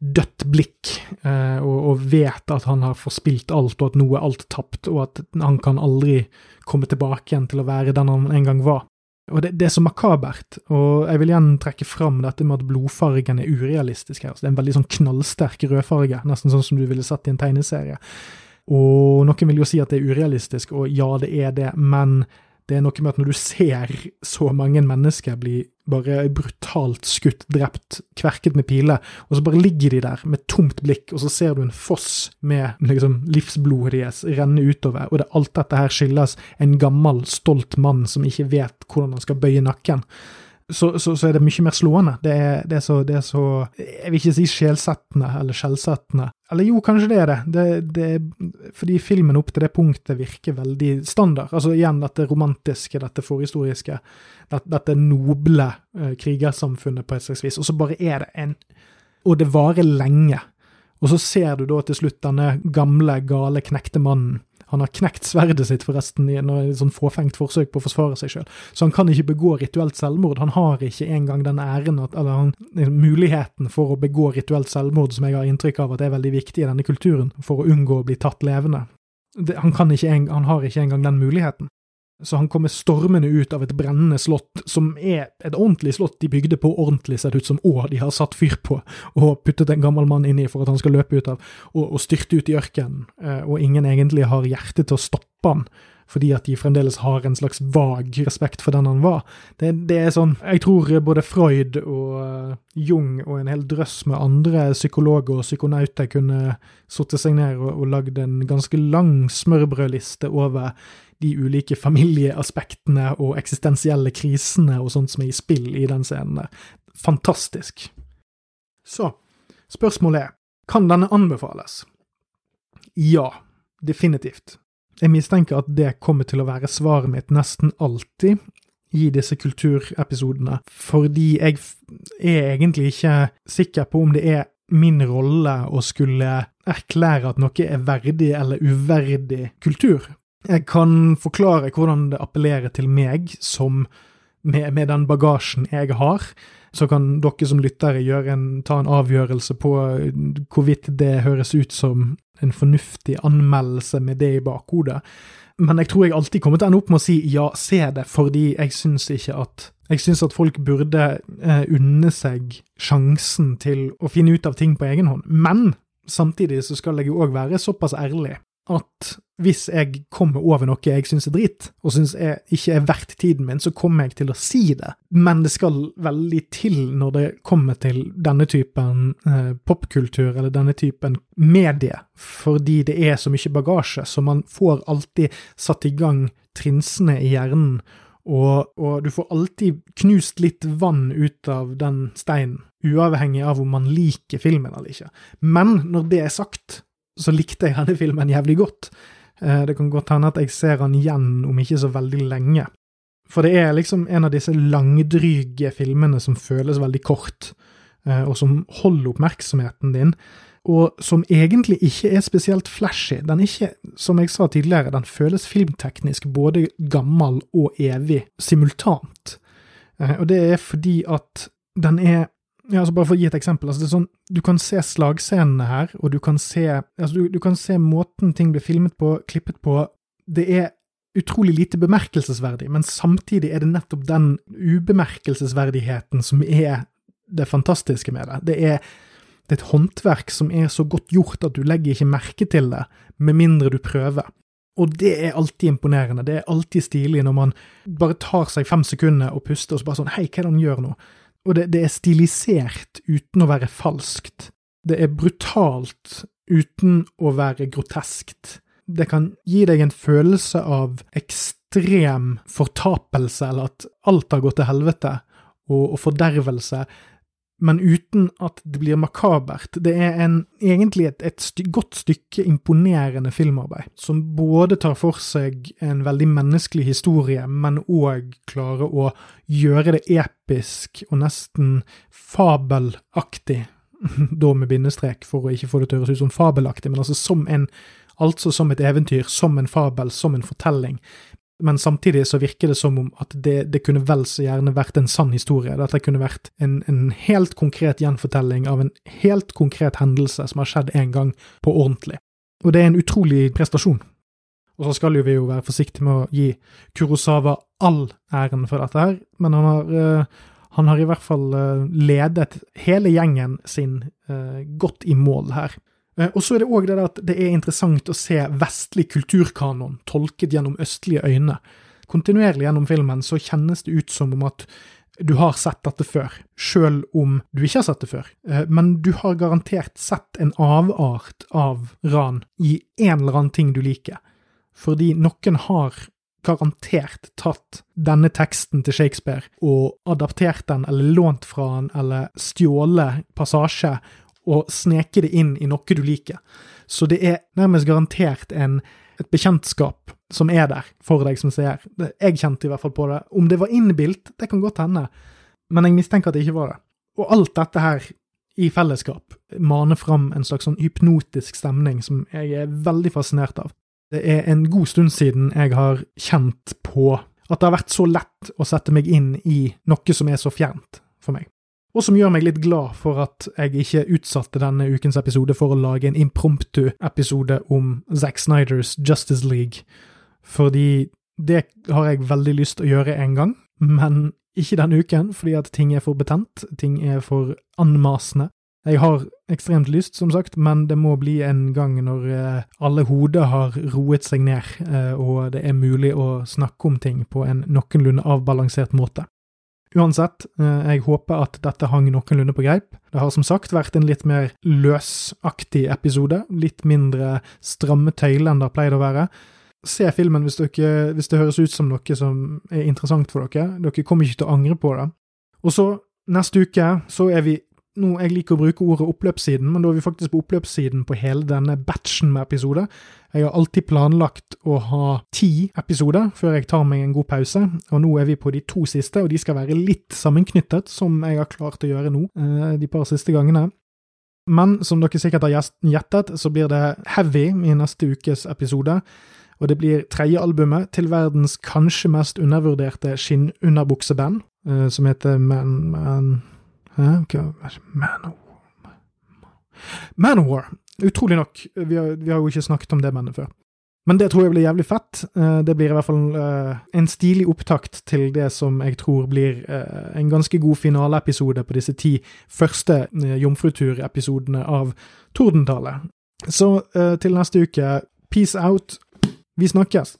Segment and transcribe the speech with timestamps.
[0.01, 0.89] dødt blikk
[1.21, 4.89] eh, og, og, vet at han har forspilt alt, og at noe er alt tapt,
[4.89, 6.23] og at han kan aldri
[6.65, 8.87] komme tilbake igjen til å være den han en gang var.
[9.29, 12.67] Og det, det er så makabert, og jeg vil igjen trekke fram dette med at
[12.67, 14.33] blodfargen er urealistisk her.
[14.33, 17.33] Altså, det er en veldig sånn knallsterk rødfarge, nesten sånn som du ville sett i
[17.33, 17.99] en tegneserie.
[18.73, 22.23] Og noen vil jo si at det er urealistisk, og ja, det er det, men
[22.69, 23.93] det er noe med at når du ser
[24.25, 25.61] så mange mennesker bli
[25.91, 30.81] bare brutalt skutt, drept, kverket med piler, og så bare ligger de der med tomt
[30.85, 35.29] blikk, og så ser du en foss med liksom livsblodet deres renne utover, og det,
[35.37, 39.63] alt dette her skyldes en gammel, stolt mann som ikke vet hvordan han skal bøye
[39.65, 40.05] nakken
[40.71, 42.13] så, så, så, er det mye mer slående.
[42.23, 43.43] Det er, det, er så, det er, så,
[43.77, 46.27] Jeg vil ikke si sjelsettende eller skjellsettende.
[46.51, 47.71] Eller jo, kanskje det er det.
[47.95, 48.09] det.
[48.77, 51.53] Fordi filmen opp til det punktet virker veldig standard.
[51.55, 53.97] Altså igjen dette romantiske, dette forhistoriske,
[54.51, 57.59] dette, dette noble uh, krigersamfunnet på et slags vis.
[57.61, 58.55] Og så bare er det en
[59.29, 60.39] Og det varer lenge.
[61.01, 64.39] Og så ser du da til slutt denne gamle, gale, knekte mannen
[64.71, 68.31] han har knekt sverdet sitt forresten i et sånn fåfengt forsøk på å forsvare seg
[68.31, 68.45] sjøl.
[68.71, 70.39] Så han kan ikke begå rituelt selvmord.
[70.39, 72.53] Han har ikke engang den æren at, eller han,
[72.87, 76.63] muligheten for å begå rituelt selvmord, som jeg har inntrykk av at er veldig viktig
[76.63, 78.85] i denne kulturen, for å unngå å bli tatt levende.
[79.35, 81.67] Det, han, ikke, han har ikke engang den muligheten.
[82.23, 86.29] Så han kommer stormende ut av et brennende slott, som er et ordentlig slott de
[86.31, 88.79] bygde på ordentlig, ser det ut som, og de har satt fyr på
[89.15, 91.41] og puttet en gammel mann inni for at han skal løpe ut av,
[91.73, 95.49] og, og styrte ut i ørkenen, eh, og ingen egentlig har hjerte til å stoppe
[95.49, 95.65] han
[96.11, 99.21] fordi at de fremdeles har en slags vag respekt for den han var.
[99.61, 104.01] Det, det er sånn Jeg tror både Freud og uh, Jung og en hel drøss
[104.11, 106.57] med andre psykologer og psykonauter kunne
[106.91, 110.75] satt seg ned og, og lagd en ganske lang smørbrødliste over
[111.21, 116.41] de ulike familieaspektene og eksistensielle krisene og sånt som er i spill i den scenen
[116.41, 116.49] der.
[116.97, 117.87] Fantastisk.
[118.83, 119.13] Så,
[119.71, 120.33] spørsmålet er,
[120.67, 121.83] kan denne anbefales?
[122.97, 123.29] Ja,
[123.81, 124.57] definitivt.
[125.01, 128.37] Jeg mistenker at det kommer til å være svaret mitt nesten alltid
[128.91, 131.57] i disse kulturepisodene, fordi jeg
[132.19, 133.15] er egentlig ikke
[133.49, 136.31] sikker på om det er min rolle å skulle
[136.69, 140.05] erklære at noe er verdig eller uverdig kultur.
[140.47, 143.85] Jeg kan forklare hvordan det appellerer til meg som
[144.43, 146.23] med, med, den bagasjen jeg har.
[146.73, 149.73] Så kan dere som lyttere en, ta en avgjørelse på
[150.49, 155.01] hvorvidt det høres ut som en fornuftig anmeldelse med det i bakhodet.
[155.61, 157.81] Men jeg tror jeg alltid kommer til å ende opp med å si ja, se
[157.93, 163.57] det, fordi jeg syns ikke at jeg syns at folk burde eh, unne seg sjansen
[163.59, 165.25] til å finne ut av ting på egen hånd.
[165.27, 165.73] Men
[166.07, 168.37] samtidig så skal jeg jo òg være såpass ærlig
[168.71, 169.11] at
[169.43, 173.47] hvis jeg kommer over noe jeg syns er dritt, og syns ikke er verdt tiden
[173.47, 174.93] min, så kommer jeg til å si det.
[175.11, 180.75] Men det skal veldig til når det kommer til denne typen eh, popkultur, eller denne
[180.77, 186.27] typen medie, fordi det er så mye bagasje, så man får alltid satt i gang
[186.57, 187.81] trinsene i hjernen.
[188.21, 193.73] Og, og du får alltid knust litt vann ut av den steinen, uavhengig av om
[193.73, 195.09] man liker filmen eller ikke.
[195.41, 196.81] Men når det er sagt,
[197.19, 198.91] så likte jeg denne filmen jævlig godt.
[199.41, 202.67] Eh, det kan godt hende at jeg ser han igjen om ikke så veldig lenge.
[203.31, 207.53] For det er liksom en av disse langdryge filmene som føles veldig kort,
[208.05, 210.15] eh, og som holder oppmerksomheten din,
[210.69, 213.21] og som egentlig ikke er spesielt flashy.
[213.25, 219.39] Den ikke, som jeg sa tidligere, den føles filmteknisk både gammel og evig simultant.
[219.99, 221.49] Eh, og det er fordi at
[221.81, 222.29] den er
[222.71, 223.69] Ja, altså Bare for å gi et eksempel.
[223.69, 227.55] altså sånn, Du kan se slagscenene her, og du kan se altså du, du kan
[227.59, 229.83] se måten ting blir filmet på, klippet på.
[230.27, 230.71] Det er
[231.17, 236.85] utrolig lite bemerkelsesverdig, men samtidig er det nettopp den ubemerkelsesverdigheten som er
[237.27, 238.39] det fantastiske med det.
[238.47, 238.77] Det er,
[239.47, 242.71] det er et håndverk som er så godt gjort at du legger ikke merke til
[242.71, 242.85] det,
[243.19, 244.29] med mindre du prøver.
[244.79, 246.23] Og det er alltid imponerende.
[246.23, 247.51] Det er alltid stilig når man
[247.99, 250.53] bare tar seg fem sekunder og puster, og så bare sånn Hei, hva er det
[250.53, 250.93] han gjør nå?
[251.47, 254.51] Og det, det er stilisert uten å være falskt.
[254.85, 258.59] Det er brutalt uten å være groteskt.
[258.85, 264.69] Det kan gi deg en følelse av ekstrem fortapelse, eller at alt har gått til
[264.69, 265.15] helvete,
[265.71, 266.83] og, og fordervelse,
[267.61, 269.77] men uten at det blir makabert.
[269.85, 275.21] Det er en, egentlig et, et sty godt stykke imponerende filmarbeid, som både tar for
[275.21, 279.11] seg en veldig menneskelig historie, men òg klarer å
[279.45, 283.63] gjøre det episk og nesten fabelaktig,
[284.41, 287.03] da med bindestrek, for å ikke få det til å høres ut som fabelaktig, men
[287.05, 287.69] altså som en
[288.21, 290.99] Altså som et eventyr, som en fabel, som en fortelling,
[291.61, 294.97] men samtidig så virker det som om at det, det kunne vel så gjerne vært
[294.99, 295.77] en sann historie.
[295.79, 298.91] Dette kunne vært en, en, helt konkret gjenfortelling av en
[299.21, 302.19] helt konkret hendelse som har skjedd en gang, på ordentlig.
[302.65, 304.01] Og det er en utrolig prestasjon.
[304.81, 306.47] Og så skal jo vi jo være forsiktige med å gi
[306.97, 311.47] Kurosawa all æren for dette her, men han har, uh, han har i hvert fall
[311.53, 313.99] uh, ledet hele gjengen sin
[314.29, 315.77] uh, godt i mål her.
[316.21, 319.99] Eh, og så er det òg det at det er interessant å se vestlig kulturkanon
[320.09, 321.57] tolket gjennom østlige øyne.
[322.11, 324.67] Kontinuerlig gjennom filmen så kjennes det ut som om at
[325.19, 328.31] du har sett dette før, sjøl om du ikke har sett det før.
[328.47, 333.73] Eh, men du har garantert sett en avart av ran i en eller annen ting
[333.75, 334.19] du liker.
[334.77, 335.97] Fordi noen har
[336.45, 343.27] garantert tatt denne teksten til Shakespeare og adaptert den, eller lånt fra han, eller stjålet
[343.37, 343.99] passasje
[344.49, 346.39] og sneke det inn i noe du liker.
[346.87, 348.79] Så det er nærmest garantert en,
[349.19, 351.81] et bekjentskap som er der for deg som seer.
[352.19, 353.21] Jeg kjente i hvert fall på det.
[353.31, 355.05] Om det var innbilt, det kan godt hende,
[355.71, 356.79] men jeg mistenker at det ikke var det.
[357.19, 358.09] Og alt dette her
[358.59, 363.71] i fellesskap maner fram en slags sånn hypnotisk stemning som jeg er veldig fascinert av.
[364.11, 368.07] Det er en god stund siden jeg har kjent på at det har vært så
[368.07, 371.47] lett å sette meg inn i noe som er så fjernt for meg
[371.93, 375.73] og som gjør meg litt glad for at jeg ikke utsatte denne ukens episode for
[375.73, 379.83] å lage en impromptu-episode om Zack Snyders Justice League,
[380.43, 381.09] fordi
[381.41, 385.53] det har jeg veldig lyst til å gjøre en gang, men ikke denne uken, fordi
[385.57, 388.49] at ting er for betent, ting er for anmasende.
[388.85, 393.03] Jeg har ekstremt lyst, som sagt, men det må bli en gang når eh, alle
[393.05, 397.45] hoder har roet seg ned, eh, og det er mulig å snakke om ting på
[397.45, 399.27] en noenlunde avbalansert måte.
[399.97, 402.93] Uansett, eh, jeg håper at dette hang noenlunde på greip.
[403.11, 408.61] Det har som sagt vært en litt mer løsaktig episode, litt mindre stramme tøyler enn
[408.61, 409.27] det har pleid å være.
[409.83, 413.81] Se filmen hvis, dere, hvis, det høres ut som noe som er interessant for dere.
[413.81, 415.09] Dere kommer ikke til å angre på det.
[415.65, 415.87] Og så,
[416.31, 417.57] neste uke, så er vi
[418.01, 421.17] nå, Jeg liker å bruke ordet oppløpssiden, men da er vi faktisk på oppløpssiden på
[421.21, 422.87] hele denne batchen med episoder.
[423.33, 427.61] Jeg har alltid planlagt å ha ti episoder før jeg tar meg en god pause,
[427.91, 431.21] og nå er vi på de to siste, og de skal være litt sammenknyttet, som
[431.23, 433.69] jeg har klart å gjøre nå, eh, de par siste gangene.
[434.47, 439.01] Men som dere sikkert har gjettet, så blir det heavy i neste ukes episode.
[439.61, 445.91] Og det blir tredje albumet til verdens kanskje mest undervurderte skinnunderbukseband, eh, som heter Man...
[445.91, 446.41] Man
[450.15, 450.71] Manowar.
[451.03, 451.65] Utrolig nok.
[451.75, 453.49] Vi har, vi har, jo ikke snakket om det bandet før.
[454.05, 455.23] Men det tror jeg blir jævlig fett.
[455.37, 459.27] Eh, det blir i hvert fall eh, en stilig opptakt til det som jeg tror
[459.29, 462.17] blir eh, en ganske god finaleepisode på disse ti
[462.49, 464.93] første jomfruturepisodene av
[465.35, 465.99] Tordentale.
[466.49, 466.81] Så
[467.21, 467.99] til neste uke,
[468.31, 468.97] peace out.
[469.57, 470.17] Vi snakkes!